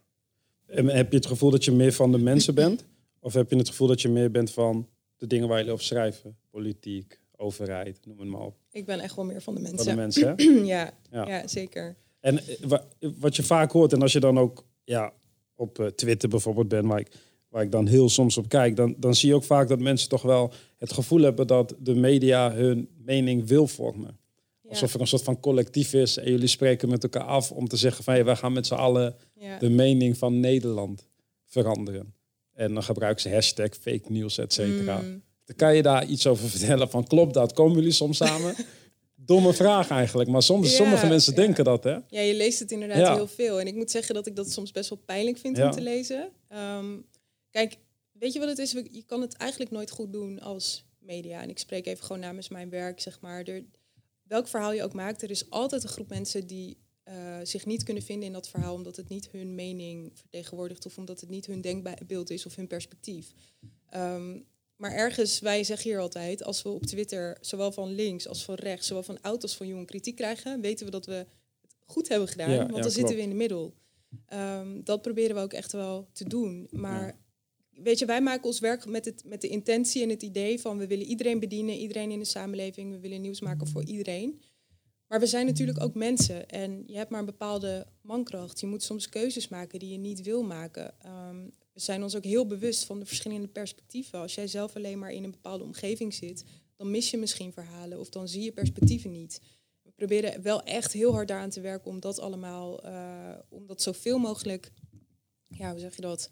En 0.67 0.87
heb 0.87 1.11
je 1.11 1.17
het 1.17 1.25
gevoel 1.25 1.49
dat 1.51 1.65
je 1.65 1.71
meer 1.71 1.93
van 1.93 2.11
de 2.11 2.17
mensen 2.17 2.55
bent? 2.55 2.85
Of 3.19 3.33
heb 3.33 3.49
je 3.49 3.55
het 3.57 3.67
gevoel 3.69 3.87
dat 3.87 4.01
je 4.01 4.09
meer 4.09 4.31
bent 4.31 4.51
van 4.51 4.87
de 5.17 5.27
dingen 5.27 5.47
waar 5.47 5.57
jullie 5.57 5.71
over 5.73 5.85
schrijven? 5.85 6.37
Politiek, 6.49 7.19
overheid, 7.35 7.99
noem 8.05 8.19
het 8.19 8.27
maar 8.27 8.41
op. 8.41 8.55
Ik 8.71 8.85
ben 8.85 8.99
echt 8.99 9.15
wel 9.15 9.25
meer 9.25 9.41
van 9.41 9.55
de 9.55 9.61
Van 9.61 9.69
mensen. 9.71 9.95
de 9.95 9.95
mensen, 10.01 10.33
hè? 10.37 10.65
ja, 10.75 10.91
Ja. 11.11 11.27
ja. 11.27 11.47
zeker. 11.47 11.95
En 12.19 12.37
eh, 12.37 12.55
wa- 12.67 12.83
wat 12.99 13.35
je 13.35 13.43
vaak 13.43 13.71
hoort, 13.71 13.93
en 13.93 14.01
als 14.01 14.11
je 14.13 14.19
dan 14.19 14.39
ook 14.39 14.65
ja, 14.83 15.13
op 15.55 15.79
eh, 15.79 15.85
Twitter 15.87 16.29
bijvoorbeeld 16.29 16.67
bent, 16.67 16.85
waar 16.87 16.99
ik, 16.99 17.07
waar 17.49 17.63
ik 17.63 17.71
dan 17.71 17.87
heel 17.87 18.09
soms 18.09 18.37
op 18.37 18.49
kijk, 18.49 18.75
dan, 18.75 18.95
dan 18.97 19.15
zie 19.15 19.29
je 19.29 19.35
ook 19.35 19.43
vaak 19.43 19.67
dat 19.67 19.79
mensen 19.79 20.09
toch 20.09 20.21
wel 20.21 20.51
het 20.77 20.93
gevoel 20.93 21.21
hebben 21.21 21.47
dat 21.47 21.75
de 21.79 21.95
media 21.95 22.51
hun 22.53 22.89
mening 23.05 23.47
wil 23.47 23.67
vormen. 23.67 24.17
Ja, 24.67 24.73
Alsof 24.73 24.93
er 24.93 25.01
een 25.01 25.07
soort 25.07 25.23
van 25.23 25.39
collectief 25.39 25.93
is 25.93 26.17
en 26.17 26.31
jullie 26.31 26.47
spreken 26.47 26.89
met 26.89 27.03
elkaar 27.03 27.23
af 27.23 27.51
om 27.51 27.67
te 27.67 27.77
zeggen 27.77 28.03
van 28.03 28.13
hey, 28.13 28.25
wij 28.25 28.35
gaan 28.35 28.53
met 28.53 28.67
z'n 28.67 28.73
allen 28.73 29.15
ja. 29.33 29.59
de 29.59 29.69
mening 29.69 30.17
van 30.17 30.39
Nederland 30.39 31.07
veranderen. 31.45 32.13
En 32.53 32.73
dan 32.73 32.83
gebruiken 32.83 33.21
ze 33.21 33.29
hashtag 33.29 33.69
fake 33.81 34.11
news, 34.11 34.37
et 34.37 34.53
cetera. 34.53 34.97
Mm, 34.97 35.23
Dan 35.45 35.55
kan 35.55 35.75
je 35.75 35.81
daar 35.81 36.05
iets 36.05 36.27
over 36.27 36.49
vertellen 36.49 36.89
van 36.89 37.07
klopt 37.07 37.33
dat? 37.33 37.53
Komen 37.53 37.75
jullie 37.75 37.91
soms 37.91 38.17
samen? 38.17 38.55
Domme 39.15 39.53
vraag 39.53 39.89
eigenlijk, 39.89 40.29
maar 40.29 40.43
soms, 40.43 40.69
Ja, 40.69 40.75
sommige 40.75 41.07
mensen 41.07 41.35
denken 41.35 41.63
dat 41.63 41.83
hè? 41.83 41.97
ja, 42.07 42.21
je 42.21 42.35
leest 42.35 42.59
het 42.59 42.71
inderdaad 42.71 43.15
heel 43.15 43.27
veel. 43.27 43.59
En 43.59 43.67
ik 43.67 43.75
moet 43.75 43.91
zeggen 43.91 44.15
dat 44.15 44.27
ik 44.27 44.35
dat 44.35 44.51
soms 44.51 44.71
best 44.71 44.89
wel 44.89 45.01
pijnlijk 45.05 45.37
vind 45.37 45.59
om 45.59 45.71
te 45.71 45.81
lezen. 45.81 46.29
Ehm, 46.47 46.85
kijk, 47.49 47.77
weet 48.11 48.33
je 48.33 48.39
wat 48.39 48.49
het 48.49 48.57
is? 48.57 48.71
Je 48.71 49.03
kan 49.05 49.21
het 49.21 49.33
eigenlijk 49.33 49.71
nooit 49.71 49.89
goed 49.89 50.13
doen 50.13 50.39
als 50.39 50.85
media. 50.99 51.41
En 51.41 51.49
ik 51.49 51.59
spreek 51.59 51.85
even 51.85 52.05
gewoon 52.05 52.21
namens 52.21 52.49
mijn 52.49 52.69
werk, 52.69 53.01
zeg 53.01 53.21
maar. 53.21 53.43
Er, 53.43 53.63
welk 54.27 54.47
verhaal 54.47 54.73
je 54.73 54.83
ook 54.83 54.93
maakt, 54.93 55.21
er 55.21 55.31
is 55.31 55.49
altijd 55.49 55.83
een 55.83 55.89
groep 55.89 56.09
mensen 56.09 56.47
die 56.47 56.77
eh, 57.03 57.39
zich 57.43 57.65
niet 57.65 57.83
kunnen 57.83 58.03
vinden 58.03 58.27
in 58.27 58.33
dat 58.33 58.49
verhaal, 58.49 58.73
omdat 58.73 58.95
het 58.95 59.09
niet 59.09 59.29
hun 59.31 59.55
mening 59.55 60.11
vertegenwoordigt 60.13 60.85
of 60.85 60.97
omdat 60.97 61.19
het 61.19 61.29
niet 61.29 61.45
hun 61.45 61.61
denkbeeld 61.61 62.29
is 62.29 62.45
of 62.45 62.55
hun 62.55 62.67
perspectief. 62.67 63.33
Ehm, 63.89 64.39
maar 64.75 64.91
ergens, 64.91 65.39
wij 65.39 65.63
zeggen 65.63 65.89
hier 65.89 65.99
altijd, 65.99 66.43
als 66.43 66.61
we 66.61 66.69
op 66.69 66.85
Twitter 66.85 67.37
zowel 67.41 67.71
van 67.71 67.91
links 67.91 68.27
als 68.27 68.45
van 68.45 68.55
rechts, 68.55 68.87
zowel 68.87 69.03
van 69.03 69.21
oud 69.21 69.43
als 69.43 69.55
van 69.55 69.67
jong 69.67 69.87
kritiek 69.87 70.15
krijgen, 70.15 70.61
weten 70.61 70.85
we 70.85 70.91
dat 70.91 71.05
we 71.05 71.13
het 71.13 71.75
goed 71.85 72.07
hebben 72.07 72.27
gedaan, 72.27 72.51
Ja, 72.51 72.57
want 72.57 72.75
ja, 72.75 72.81
dan 72.81 72.91
zitten 72.91 73.15
we 73.15 73.21
in 73.21 73.29
de 73.29 73.35
middel. 73.35 73.73
Ehm, 74.25 74.83
dat 74.83 75.01
proberen 75.01 75.35
we 75.35 75.41
ook 75.41 75.53
echt 75.53 75.71
wel 75.71 76.09
te 76.11 76.23
doen. 76.23 76.67
Maar. 76.71 77.25
Weet 77.83 77.99
je, 77.99 78.05
wij 78.05 78.21
maken 78.21 78.45
ons 78.45 78.59
werk 78.59 78.85
met, 78.85 79.05
het, 79.05 79.23
met 79.25 79.41
de 79.41 79.47
intentie 79.47 80.03
en 80.03 80.09
het 80.09 80.21
idee 80.21 80.59
van 80.59 80.77
we 80.77 80.87
willen 80.87 81.05
iedereen 81.05 81.39
bedienen, 81.39 81.75
iedereen 81.75 82.11
in 82.11 82.19
de 82.19 82.25
samenleving, 82.25 82.91
we 82.91 82.99
willen 82.99 83.21
nieuws 83.21 83.41
maken 83.41 83.67
voor 83.67 83.83
iedereen. 83.83 84.41
Maar 85.07 85.19
we 85.19 85.25
zijn 85.25 85.45
natuurlijk 85.45 85.81
ook 85.81 85.93
mensen 85.93 86.49
en 86.49 86.83
je 86.87 86.97
hebt 86.97 87.09
maar 87.09 87.19
een 87.19 87.25
bepaalde 87.25 87.87
mankracht. 88.01 88.59
Je 88.59 88.67
moet 88.67 88.83
soms 88.83 89.09
keuzes 89.09 89.47
maken 89.47 89.79
die 89.79 89.91
je 89.91 89.97
niet 89.97 90.21
wil 90.21 90.43
maken. 90.43 91.01
Ehm, 91.01 91.43
we 91.73 91.79
zijn 91.79 92.03
ons 92.03 92.15
ook 92.15 92.23
heel 92.23 92.45
bewust 92.45 92.83
van 92.83 92.99
de 92.99 93.05
verschillende 93.05 93.47
perspectieven. 93.47 94.19
Als 94.19 94.35
jij 94.35 94.47
zelf 94.47 94.75
alleen 94.75 94.99
maar 94.99 95.11
in 95.11 95.23
een 95.23 95.31
bepaalde 95.31 95.63
omgeving 95.63 96.13
zit, 96.13 96.43
dan 96.75 96.91
mis 96.91 97.11
je 97.11 97.17
misschien 97.17 97.53
verhalen 97.53 97.99
of 97.99 98.09
dan 98.09 98.27
zie 98.27 98.43
je 98.43 98.51
perspectieven 98.51 99.11
niet. 99.11 99.41
We 99.81 99.91
proberen 99.91 100.41
wel 100.41 100.63
echt 100.63 100.93
heel 100.93 101.13
hard 101.13 101.27
daaraan 101.27 101.49
te 101.49 101.61
werken 101.61 101.91
om 101.91 101.99
dat 101.99 102.19
allemaal, 102.19 102.85
uh, 102.85 103.35
om 103.49 103.67
dat 103.67 103.81
zoveel 103.81 104.17
mogelijk, 104.17 104.71
ja, 105.47 105.71
hoe 105.71 105.79
zeg 105.79 105.95
je 105.95 106.01
dat, 106.01 106.29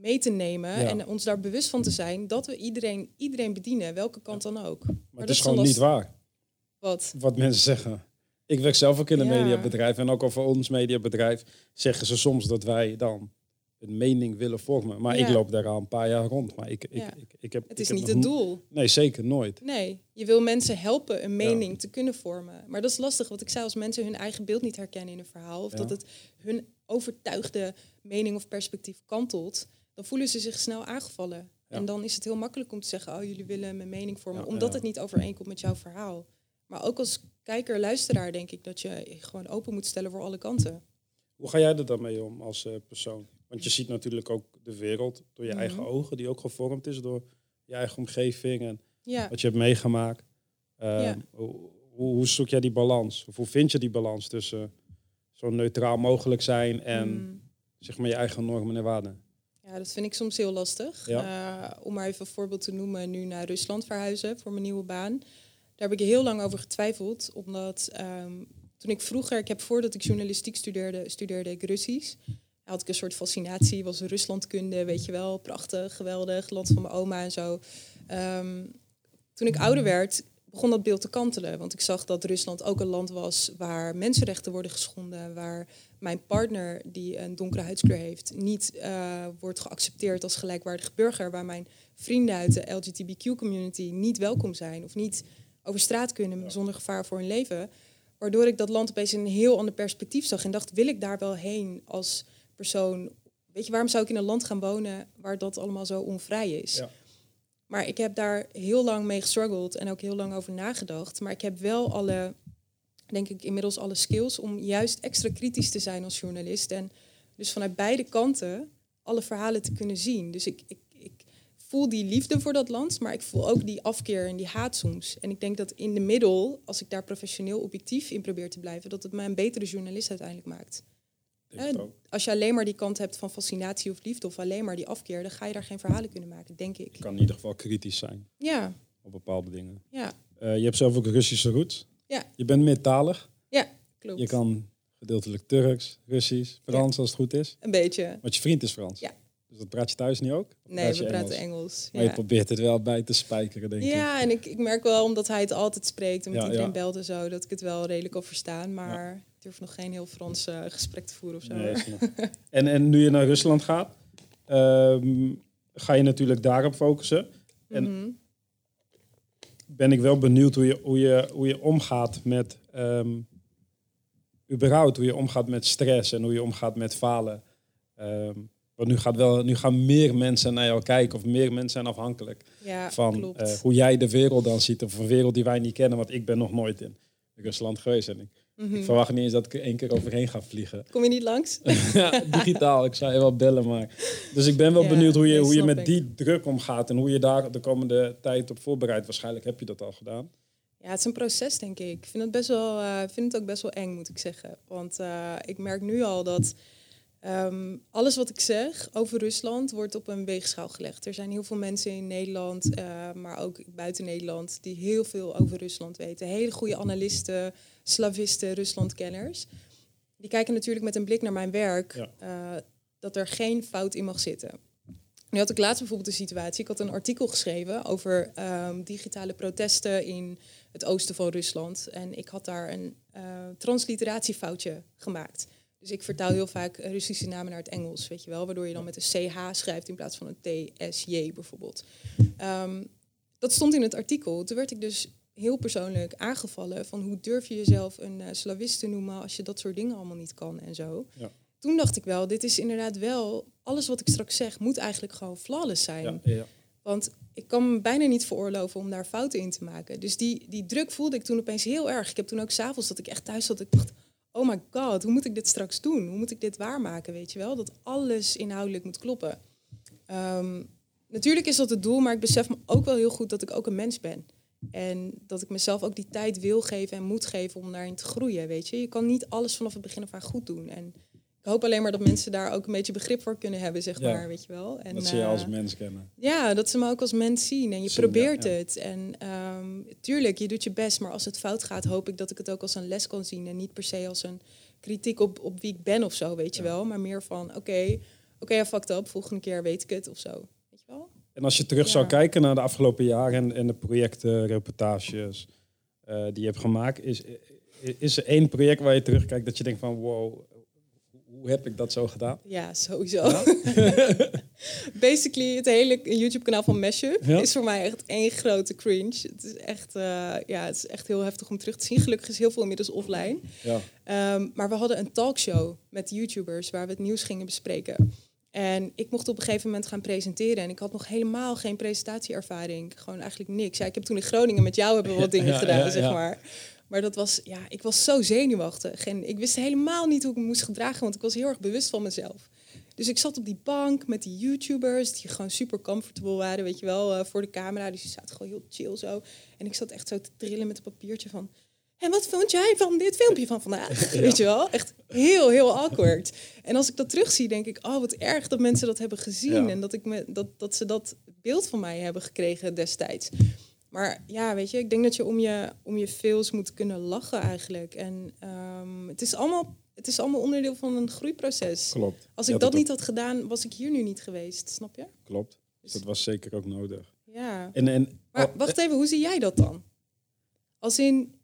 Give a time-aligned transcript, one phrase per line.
[0.00, 3.94] mee te nemen en ons daar bewust van te zijn dat we iedereen, iedereen bedienen,
[3.94, 4.84] welke kant dan ook.
[4.84, 6.14] Maar, maar het is gewoon niet waar.
[6.78, 7.14] Wat?
[7.18, 8.04] Wat mensen zeggen.
[8.46, 11.42] Ik werk zelf ook in een mediabedrijf en ook over ons mediabedrijf
[11.72, 13.30] zeggen ze soms dat wij dan
[13.80, 15.00] een mening willen vormen.
[15.00, 16.56] Maar ik loop daar al een paar jaar rond.
[16.56, 18.64] Maar ik, ik, ik, ik, heb, het is ik niet het doel.
[18.68, 19.60] Nee, zeker nooit.
[19.60, 22.64] Nee, je wil mensen helpen een mening te kunnen vormen.
[22.68, 25.18] Maar dat is lastig, wat ik zei, als mensen hun eigen beeld niet herkennen in
[25.18, 25.64] een verhaal...
[25.64, 26.04] of dat het
[26.36, 29.68] hun overtuigde mening of perspectief kantelt...
[30.00, 31.50] dan voelen ze zich snel aangevallen.
[31.68, 33.16] En dan is het heel makkelijk om te zeggen...
[33.16, 36.26] oh, jullie willen mijn mening vormen, omdat het niet overeenkomt met jouw verhaal.
[36.66, 40.38] Maar ook als kijker, luisteraar denk ik dat je gewoon open moet stellen voor alle
[40.38, 40.82] kanten.
[41.36, 43.28] Hoe ga jij er dan mee om als uh, persoon?
[43.48, 45.86] Want je ziet natuurlijk ook de wereld door je eigen mhm.
[45.86, 47.22] ogen, die ook gevormd is door
[47.64, 48.80] je eigen omgeving en
[49.30, 50.24] wat je hebt meegemaakt.
[50.82, 53.24] Uh, hoe, hoe, zoek jij die balans?
[53.28, 54.72] Of hoe vind je die balans tussen
[55.32, 57.36] zo neutraal mogelijk zijn en mhm.
[57.78, 59.28] zeg maar je eigen normen en waarden?
[59.70, 61.08] Ja, dat vind ik soms heel lastig.
[61.08, 64.82] Uh, om maar even een voorbeeld te noemen, nu naar Rusland verhuizen voor mijn nieuwe
[64.82, 65.18] baan.
[65.74, 68.46] Daar heb ik heel lang over getwijfeld, omdat um,
[68.76, 72.14] toen ik vroeger, ik heb voordat ik journalistiek studeerde, studeerde ik Russisch
[72.70, 76.94] had ik een soort fascinatie, was Ruslandkunde, weet je wel, prachtig, geweldig, land van mijn
[76.94, 77.60] oma en zo.
[78.06, 78.64] Ehm,
[79.34, 81.58] toen ik ouder werd, begon dat beeld te kantelen.
[81.58, 86.26] Want ik zag dat Rusland ook een land was waar mensenrechten worden geschonden, waar mijn
[86.26, 91.66] partner, die een donkere huidskleur heeft, niet uh, wordt geaccepteerd als gelijkwaardig burger, waar mijn
[91.94, 95.24] vrienden uit de LGBTQ-community niet welkom zijn of niet
[95.62, 97.70] over straat kunnen zonder gevaar voor hun leven.
[98.18, 101.00] Waardoor ik dat land opeens in een heel ander perspectief zag en dacht, wil ik
[101.00, 102.24] daar wel heen als
[102.56, 103.12] persoon.
[103.52, 106.50] Weet je, waarom zou ik in een land gaan wonen waar dat allemaal zo onvrij
[106.50, 106.76] is?
[106.76, 106.90] Ja.
[107.70, 111.20] Maar ik heb daar heel lang mee gestruggeld en ook heel lang over nagedacht.
[111.20, 112.34] Maar ik heb wel alle,
[113.06, 116.70] denk ik, inmiddels alle skills om juist extra kritisch te zijn als journalist.
[116.70, 116.90] En
[117.36, 118.70] dus vanuit beide kanten
[119.02, 120.30] alle verhalen te kunnen zien.
[120.30, 121.24] Dus ik, ik, ik
[121.56, 124.76] voel die liefde voor dat land, maar ik voel ook die afkeer en die haat
[124.76, 125.18] soms.
[125.18, 128.60] En ik denk dat in de middel, als ik daar professioneel objectief in probeer te
[128.60, 130.84] blijven, dat het mij een betere journalist uiteindelijk maakt
[132.08, 134.88] als je alleen maar die kant hebt van fascinatie of liefde of alleen maar die
[134.88, 136.96] afkeer, dan ga je daar geen verhalen kunnen maken, denk ik.
[136.96, 138.28] Je kan in ieder geval kritisch zijn.
[138.36, 138.74] Ja.
[139.02, 139.82] Op bepaalde dingen.
[139.90, 140.12] Ja.
[140.42, 141.86] Uh, je hebt zelf ook Russische roots.
[142.06, 142.24] Ja.
[142.36, 143.30] Je bent meertalig.
[143.48, 144.20] Ja, klopt.
[144.20, 147.56] Je kan gedeeltelijk Turks, Russisch, Frans als het goed is.
[147.60, 148.18] Een beetje.
[148.22, 149.00] Want je vriend is Frans.
[149.00, 149.12] Ja.
[149.48, 150.52] Dus dat praat je thuis niet ook?
[150.68, 151.88] nee, we praten Engels.
[151.92, 153.88] Maar je probeert het wel bij te spijkeren, denk ik.
[153.88, 156.96] Ja, en ik, ik merk wel, omdat hij het altijd spreekt en met iedereen belt
[156.96, 158.74] en zo, dat ik het wel redelijk kan verstaan.
[158.74, 161.54] Maar ik durf nog geen heel Frans uh, gesprek te voeren of zo.
[161.54, 161.72] Nee,
[162.50, 163.96] en, en nu je naar Rusland gaat,
[164.48, 165.42] um,
[165.74, 167.26] ga je natuurlijk daarop focussen.
[167.68, 168.18] En mm
[169.66, 172.58] ben ik wel benieuwd hoe je, hoe je, hoe je omgaat met...
[172.76, 173.26] Um,
[174.52, 177.42] überhaupt hoe je omgaat met stress en hoe je omgaat met falen.
[178.00, 181.70] Um, want nu, gaat wel, nu gaan meer mensen naar jou kijken of meer mensen
[181.70, 184.82] zijn afhankelijk ja, van uh, hoe jij de wereld dan ziet.
[184.82, 186.96] Of een wereld die wij niet kennen, want ik ben nog nooit in
[187.34, 188.08] Rusland geweest.
[188.08, 188.28] En ik,
[188.60, 190.84] ik verwacht niet eens dat ik er één keer overheen ga vliegen.
[190.90, 191.60] Kom je niet langs?
[191.92, 192.84] ja, digitaal.
[192.84, 193.94] Ik zou je wel bellen, maar...
[194.34, 197.10] Dus ik ben wel benieuwd hoe je, hoe je met die druk omgaat en hoe
[197.10, 199.06] je daar de komende tijd op voorbereidt.
[199.06, 200.30] Waarschijnlijk heb je dat al gedaan.
[200.78, 201.88] Ja, het is een proces, denk ik.
[201.88, 204.56] Ik vind het, best wel, uh, vind het ook best wel eng, moet ik zeggen.
[204.68, 206.54] Want uh, ik merk nu al dat
[207.20, 211.06] Ehm, alles wat ik zeg over Rusland wordt op een weegschaal gelegd.
[211.06, 215.36] Er zijn heel veel mensen in Nederland, uh, maar ook buiten Nederland, die heel veel
[215.36, 216.26] over Rusland weten.
[216.26, 217.54] Hele goede analisten,
[217.90, 219.46] slavisten, Ruslandkenners.
[220.16, 222.56] Die kijken natuurlijk met een blik naar mijn werk uh,
[222.98, 224.50] dat er geen fout in mag zitten.
[225.30, 226.60] Nu had ik laatst bijvoorbeeld een situatie.
[226.60, 230.38] Ik had een artikel geschreven over um, digitale protesten in
[230.72, 231.86] het oosten van Rusland.
[231.86, 233.22] En ik had daar een uh,
[233.58, 235.46] transliteratiefoutje gemaakt.
[235.78, 238.74] Dus ik vertaal heel vaak Russische namen naar het Engels, weet je wel, waardoor je
[238.74, 241.84] dan met een CH schrijft in plaats van een TSJ bijvoorbeeld.
[242.40, 242.88] Um,
[243.38, 244.44] dat stond in het artikel.
[244.44, 248.78] Toen werd ik dus heel persoonlijk aangevallen van hoe durf je jezelf een uh, slavist
[248.78, 251.06] te noemen als je dat soort dingen allemaal niet kan en zo.
[251.16, 251.32] Ja.
[251.58, 255.12] Toen dacht ik wel, dit is inderdaad wel, alles wat ik straks zeg moet eigenlijk
[255.12, 256.20] gewoon flawless zijn.
[256.24, 256.46] Ja,
[256.82, 260.00] Want ik kan me bijna niet veroorloven om daar fouten in te maken.
[260.00, 262.10] Dus die, die druk voelde ik toen opeens heel erg.
[262.10, 263.92] Ik heb toen ook s'avonds dat ik echt thuis zat, ik dacht,
[264.32, 266.08] oh my god, hoe moet ik dit straks doen?
[266.08, 267.56] Hoe moet ik dit waarmaken, weet je wel?
[267.56, 269.38] Dat alles inhoudelijk moet kloppen.
[270.10, 270.68] Um,
[271.08, 273.50] natuurlijk is dat het doel, maar ik besef me ook wel heel goed dat ik
[273.50, 274.26] ook een mens ben.
[274.70, 278.04] En dat ik mezelf ook die tijd wil geven en moet geven om daarin te
[278.04, 278.48] groeien.
[278.48, 280.68] Weet je, je kan niet alles vanaf het begin af aan goed doen.
[280.68, 280.94] En
[281.42, 284.00] ik hoop alleen maar dat mensen daar ook een beetje begrip voor kunnen hebben, zeg
[284.00, 284.12] Ja.
[284.12, 284.28] maar.
[284.28, 284.78] Weet je wel.
[284.80, 286.10] En, dat ze je als eh, mens kennen.
[286.16, 288.50] ja, dat ze me ook als mens zien en je Zien, probeert ja.
[288.50, 288.76] het.
[288.76, 292.30] En ehm, tuurlijk, je doet je best, maar als het fout gaat, hoop ik dat
[292.30, 293.46] ik het ook als een les kan zien.
[293.46, 294.40] En niet per se als een
[294.80, 296.84] kritiek op, op wie ik ben of zo, weet je wel.
[296.84, 297.98] Maar meer van, oké,
[298.38, 300.48] oké, ja, fucked up, volgende keer weet ik het of zo.
[301.32, 305.46] En als je terug zou kijken naar de afgelopen jaren en, en de projecten, reportages
[306.04, 307.22] eh, die je hebt gemaakt, is,
[307.98, 310.40] is er één project waar je terugkijkt dat je denkt van wow,
[311.40, 312.38] hoe heb ik dat zo gedaan?
[312.44, 313.22] Ja, sowieso.
[315.00, 317.40] Basically, het hele YouTube-kanaal van Mashup Ja.
[317.40, 319.18] is voor mij echt één grote cringe.
[319.22, 320.02] Het is echt, eh,
[320.46, 322.00] ja, het is echt heel heftig om terug te zien.
[322.00, 323.38] Gelukkig is heel veel inmiddels offline.
[323.62, 328.12] Ja, Ehm, maar we hadden een talkshow met YouTubers waar we het nieuws gingen bespreken.
[328.50, 330.62] En ik mocht op een gegeven moment gaan presenteren.
[330.64, 332.92] En ik had nog helemaal geen presentatieervaring.
[332.96, 333.78] Gewoon eigenlijk niks.
[333.78, 336.02] Ja, ik heb toen in Groningen met jou hebben wat dingen Ja, gedaan, ja, zeg
[336.02, 336.12] ja.
[336.12, 336.38] maar.
[336.86, 339.06] Maar dat was, ja, ik was zo zenuwachtig.
[339.06, 341.60] En ik wist helemaal niet hoe ik me moest gedragen, want ik was heel erg
[341.60, 342.50] bewust van mezelf.
[342.94, 346.78] Dus ik zat op die bank met die YouTubers, die gewoon super comfortable waren, weet
[346.78, 347.90] je wel, eh, voor de camera.
[347.90, 349.22] Dus die zaten gewoon heel chill zo.
[349.58, 351.50] En ik zat echt zo te trillen met een papiertje van...
[352.00, 354.12] En wat vond jij van dit filmpje van vandaag?
[354.12, 354.70] Weet je wel?
[354.70, 356.32] Echt heel, heel awkward.
[356.62, 359.64] En als ik dat terugzie, denk ik, oh, wat erg dat mensen dat hebben gezien.
[359.64, 359.68] Ja.
[359.68, 363.28] En dat, ik me, dat, dat ze dat beeld van mij hebben gekregen destijds.
[363.88, 367.00] Maar ja, weet je, ik denk dat je om je, om je fails moet kunnen
[367.00, 367.94] lachen eigenlijk.
[367.94, 371.90] En ehm, het, is allemaal, het is allemaal onderdeel van een groeiproces.
[371.90, 372.28] klopt.
[372.34, 375.06] Als Ja, ik dat niet had gedaan, was ik hier nu niet geweest, snap je?
[375.24, 375.58] Klopt.
[375.80, 377.14] Dus dat was zeker ook nodig.
[377.24, 377.70] Ja.
[377.72, 379.82] En, en, Maar oh, wacht even, hoe zie jij dat dan?
[380.78, 381.34] Als in,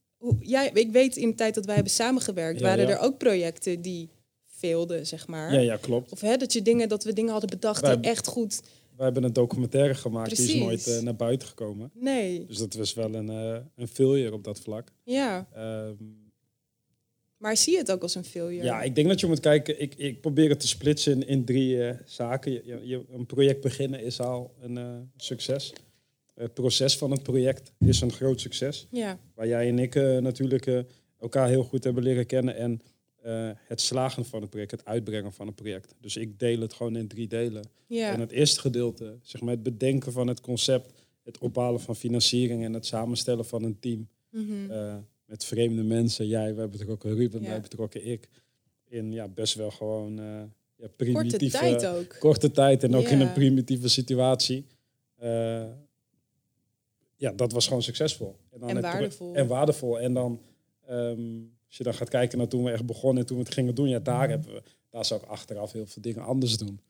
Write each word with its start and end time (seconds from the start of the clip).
jij, 0.40 0.70
ik 0.74 0.90
weet 0.90 1.16
in 1.16 1.28
de 1.28 1.34
tijd 1.34 1.54
dat 1.54 1.64
wij 1.66 1.74
hebben 1.74 1.92
samengewerkt, 1.92 2.58
Ja, 2.60 2.66
waren 2.66 2.86
ja. 2.88 2.90
er 2.90 2.98
ook 2.98 3.18
projecten 3.18 3.82
die 3.82 4.08
veelden, 4.46 5.06
zeg 5.06 5.26
maar. 5.26 5.52
ja, 5.52 5.60
ja, 5.60 5.76
klopt. 5.76 6.12
Of 6.12 6.20
hè, 6.20 6.36
dat, 6.36 6.52
je 6.52 6.62
dingen, 6.62 6.88
dat 6.88 7.04
we 7.04 7.12
dingen 7.12 7.30
hadden 7.32 7.50
bedacht 7.50 7.80
Wij- 7.80 7.96
die 8.00 8.10
echt 8.10 8.26
goed... 8.26 8.60
We 8.96 9.02
hebben 9.02 9.22
een 9.24 9.32
documentaire 9.32 9.94
gemaakt, 9.94 10.36
die 10.36 10.48
is 10.48 10.54
nooit 10.54 10.86
eh, 10.86 10.98
naar 11.00 11.16
buiten 11.16 11.48
gekomen. 11.48 11.90
Nee, 11.94 12.46
Dus 12.46 12.58
dat 12.58 12.74
was 12.74 12.94
wel 12.94 13.14
een, 13.14 13.30
eh 13.30 13.56
een 13.76 13.88
failure 13.88 14.32
op 14.32 14.44
dat 14.44 14.60
vlak. 14.60 14.92
ja. 15.04 15.48
Ehm, 15.54 15.94
Maar 17.36 17.56
zie 17.56 17.72
je 17.72 17.78
het 17.78 17.90
ook 17.90 18.02
als 18.02 18.14
een 18.14 18.24
failure? 18.24 18.64
Ja, 18.64 18.82
ik 18.82 18.94
denk 18.94 19.08
dat 19.08 19.20
je 19.20 19.26
moet 19.26 19.40
kijken. 19.40 19.80
Ik, 19.80 19.94
ik 19.94 20.20
probeer 20.20 20.48
het 20.48 20.60
te 20.60 20.66
splitsen 20.68 21.12
in, 21.12 21.26
in 21.28 21.44
drie 21.44 21.82
eh, 21.88 21.98
zaken. 22.04 22.52
Je, 22.52 22.80
je- 22.82 23.04
een 23.12 23.26
project 23.26 23.60
beginnen 23.60 24.02
is 24.02 24.20
al 24.20 24.54
een 24.60 24.78
eh, 24.78 24.94
succes. 25.16 25.72
Het 26.36 26.54
proces 26.54 26.96
van 26.96 27.10
het 27.10 27.22
project 27.22 27.72
is 27.78 28.00
een 28.00 28.12
groot 28.12 28.40
succes. 28.40 28.86
Ja, 28.90 29.18
Waar 29.34 29.46
jij 29.46 29.68
en 29.68 29.78
ik 29.78 29.94
eh, 29.94 30.18
natuurlijk 30.18 30.66
eh, 30.66 30.78
elkaar 31.18 31.48
heel 31.48 31.62
goed 31.64 31.84
hebben 31.84 32.02
leren 32.02 32.26
kennen. 32.26 32.56
En 32.56 32.80
eh, 33.22 33.50
het 33.54 33.80
slagen 33.80 34.24
van 34.24 34.40
het 34.40 34.50
project, 34.50 34.70
het 34.70 34.84
uitbrengen 34.84 35.32
van 35.32 35.46
het 35.46 35.54
project. 35.54 35.94
Dus 36.00 36.16
ik 36.16 36.38
deel 36.38 36.60
het 36.60 36.72
gewoon 36.72 36.96
in 36.96 37.08
drie 37.08 37.28
delen. 37.28 37.64
ja. 37.86 38.12
En 38.12 38.20
het 38.20 38.30
eerste 38.30 38.60
gedeelte, 38.60 39.18
zeg 39.22 39.40
maar 39.40 39.54
het 39.54 39.62
bedenken 39.62 40.12
van 40.12 40.26
het 40.26 40.40
concept, 40.40 40.92
het 41.22 41.38
ophalen 41.38 41.80
van 41.80 41.96
financiering 41.96 42.64
en 42.64 42.72
het 42.72 42.86
samenstellen 42.86 43.44
van 43.44 43.62
een 43.62 43.78
team. 43.78 44.08
Mhm. 44.30 45.00
met 45.26 45.44
vreemde 45.44 45.82
mensen, 45.82 46.26
jij, 46.26 46.54
wij 46.54 46.68
betrokken 46.68 47.14
Ruben, 47.14 47.42
Ja. 47.42 47.48
wij 47.48 47.60
betrokken 47.60 48.06
ik. 48.06 48.28
In 48.88 49.12
ja, 49.12 49.28
best 49.28 49.54
wel 49.54 49.70
gewoon 49.70 50.16
ja, 50.16 50.48
Korte 50.76 50.94
primitieve... 50.96 51.58
tijd 51.58 51.86
ook. 51.86 52.16
Korte 52.18 52.50
tijd 52.50 52.82
en 52.82 52.94
ook 52.94 53.06
in 53.08 53.20
een 53.20 53.32
primitieve 53.32 53.88
situatie. 53.88 54.66
Ja, 57.16 57.32
dat 57.32 57.52
was 57.52 57.66
gewoon 57.66 57.82
succesvol. 57.82 58.36
dan 58.50 58.68
En 58.68 58.76
het 58.76 58.84
pro- 58.84 58.92
waardevol. 58.94 59.34
En 59.34 59.46
waardevol. 59.46 60.00
En 60.00 60.14
dan, 60.14 60.40
ehm, 60.86 61.20
als 61.66 61.76
je 61.76 61.84
dan 61.84 61.94
gaat 61.94 62.08
kijken 62.08 62.38
naar 62.38 62.48
toen 62.48 62.64
we 62.64 62.70
echt 62.70 62.86
begonnen 62.86 63.20
en 63.22 63.26
toen 63.28 63.36
we 63.36 63.42
het 63.42 63.52
gingen 63.54 63.74
doen, 63.74 63.88
ja, 63.88 63.98
daar 63.98 64.28
hebben 64.28 64.52
we, 64.54 64.62
daar 64.90 65.04
zou 65.04 65.20
ik 65.22 65.28
achteraf 65.28 65.72
heel 65.72 65.86
veel 65.86 66.02
dingen 66.02 66.24
anders 66.24 66.56
doen. 66.58 66.80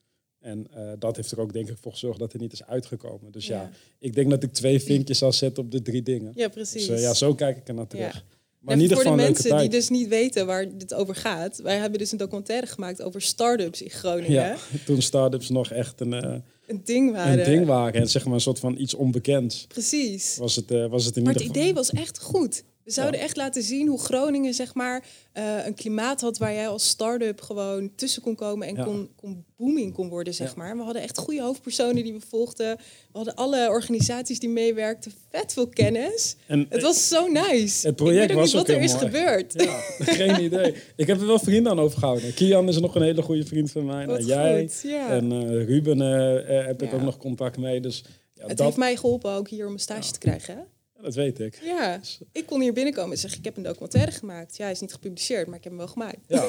En 0.41 0.67
eh, 0.73 0.93
dat 0.99 1.17
heeft 1.17 1.31
er 1.31 1.41
ook 1.41 1.53
denk 1.53 1.69
ik 1.71 1.77
voor 1.81 1.93
gezorgd 1.93 2.19
dat 2.19 2.33
er 2.33 2.39
niet 2.41 2.53
is 2.53 2.65
uitgekomen. 2.65 3.33
Dus 3.33 3.47
ja, 3.47 3.61
Ja. 3.63 3.71
ik 3.99 4.15
denk 4.15 4.31
dat 4.31 4.43
ik 4.43 4.53
twee 4.53 4.81
vinkjes 4.83 5.19
zal 5.19 5.33
zetten 5.33 5.63
op 5.63 5.71
de 5.71 5.83
drie 5.83 6.03
dingen. 6.03 6.33
Ja, 6.35 6.49
precies. 6.49 6.87
Dus 6.87 6.97
eh, 6.97 7.03
ja, 7.03 7.15
zo 7.15 7.35
kijk 7.35 7.57
ik 7.57 7.69
er 7.69 7.75
naar 7.75 7.87
terug. 7.87 8.15
Ja. 8.15 8.23
Maar 8.67 8.81
in 8.81 8.91
voor 8.91 9.05
de 9.05 9.11
mensen 9.11 9.59
die 9.59 9.69
dus 9.69 9.89
niet 9.89 10.09
weten 10.09 10.47
waar 10.47 10.77
dit 10.79 10.95
over 10.95 11.15
gaat. 11.15 11.61
Wij 11.63 11.77
hebben 11.77 11.99
dus 11.99 12.13
een 12.13 12.19
documentaire 12.19 12.67
gemaakt 12.67 13.03
over 13.03 13.23
start-ups 13.23 13.83
in 13.83 13.91
Groningen. 13.91 14.31
Ja, 14.31 14.57
toen 14.87 15.03
start-ups 15.03 15.49
nog 15.49 15.71
echt 15.71 16.01
een, 16.01 16.13
eh, 16.13 16.35
Een 16.67 16.81
ding 16.85 17.13
waren. 17.13 17.39
een 17.39 17.45
ding 17.45 17.67
waren. 17.67 18.01
En 18.01 18.09
zeg 18.09 18.25
maar 18.25 18.35
een 18.35 18.41
soort 18.41 18.59
van 18.59 18.79
iets 18.79 18.95
onbekends. 18.95 19.65
Precies. 19.69 20.37
Was 20.39 20.57
het, 20.57 20.71
eh, 20.71 20.87
was 20.87 21.05
het 21.05 21.17
in 21.17 21.23
Maar 21.23 21.33
het 21.33 21.43
geval. 21.43 21.57
idee 21.57 21.75
was 21.75 21.91
echt 21.91 22.19
goed. 22.21 22.65
We 22.87 22.93
zouden 22.93 23.21
echt 23.21 23.37
laten 23.37 23.63
zien 23.63 23.87
hoe 23.89 23.99
Groningen 24.01 24.55
zeg 24.55 24.75
maar, 24.75 25.05
eh, 25.33 25.67
een 25.67 25.75
klimaat 25.75 26.21
had 26.21 26.39
waar 26.39 26.53
jij 26.53 26.69
als 26.69 26.89
start-up 26.89 27.41
gewoon 27.41 27.95
tussen 27.95 28.23
kon 28.23 28.35
komen 28.35 28.69
en 28.69 28.85
kon, 28.85 29.11
kon 29.17 29.45
booming 29.57 29.93
kon 29.95 30.09
worden. 30.09 30.35
Zeg 30.35 30.57
maar. 30.57 30.77
We 30.77 30.83
hadden 30.83 31.03
echt 31.03 31.19
goede 31.19 31.41
hoofdpersonen 31.41 32.03
die 32.03 32.13
we 32.13 32.21
volgden. 32.29 32.77
We 32.77 32.83
hadden 33.13 33.35
alle 33.35 33.69
organisaties 33.69 34.39
die 34.39 34.49
meewerkten. 34.49 35.13
Vet 35.31 35.53
veel 35.53 35.67
kennis. 35.69 36.37
En, 36.47 36.67
Het 36.69 36.83
was 36.83 37.09
zo 37.09 37.27
nice. 37.27 37.87
Het 37.87 37.97
project 37.97 38.23
ik 38.23 38.29
weet 38.29 38.37
ook 38.37 38.43
was 38.43 38.53
niet 38.53 38.61
ook 38.61 38.67
wat 38.67 38.77
er 38.77 38.83
is 38.83 38.93
mooi. 38.93 39.05
gebeurd. 39.05 39.53
Ja, 39.63 39.81
geen 39.99 40.43
idee. 40.53 40.75
Ik 40.97 41.07
heb 41.07 41.21
er 41.21 41.27
wel 41.27 41.39
vrienden 41.39 41.73
aan 41.73 41.81
overgehouden. 41.81 42.35
Kian 42.35 42.69
is 42.69 42.81
nog 42.81 42.95
een 42.95 43.03
hele 43.03 43.23
goede 43.23 43.45
vriend 43.47 43.71
van 43.71 43.85
mij. 43.85 44.07
Wat 44.07 44.19
Nou, 44.19 44.29
jij 44.29 44.61
goed, 44.61 44.91
ja. 44.91 45.09
en 45.11 45.33
eh, 45.33 45.65
Ruben 45.67 46.01
eh, 46.01 46.67
heb 46.67 46.83
ik 46.83 46.93
ook 46.95 47.03
nog 47.03 47.17
contact 47.17 47.59
mee. 47.59 47.81
Dus 47.81 48.05
ja, 48.35 48.47
Het 48.47 48.57
dat, 48.57 48.67
heeft 48.67 48.79
mij 48.79 48.97
geholpen 48.97 49.31
ook 49.31 49.49
hier 49.49 49.67
om 49.67 49.73
een 49.73 49.79
stage 49.79 50.13
te 50.13 50.19
krijgen. 50.19 50.67
Dat 51.03 51.15
weet 51.15 51.39
ik. 51.41 51.61
Ja, 51.65 52.01
ik 52.33 52.47
kon 52.47 52.61
hier 52.61 52.73
binnenkomen 52.73 53.11
en 53.13 53.19
zeggen, 53.19 53.39
ik 53.39 53.45
heb 53.45 53.57
een 53.57 53.63
documentaire 53.63 54.11
gemaakt. 54.13 54.57
Ja, 54.57 54.63
hij 54.63 54.73
is 54.73 54.81
niet 54.81 54.93
gepubliceerd, 54.93 55.47
maar 55.47 55.57
ik 55.57 55.65
heb 55.65 55.73
hem 55.73 55.81
wel 55.83 55.91
gemaakt. 55.93 56.19
Ja. 56.27 56.45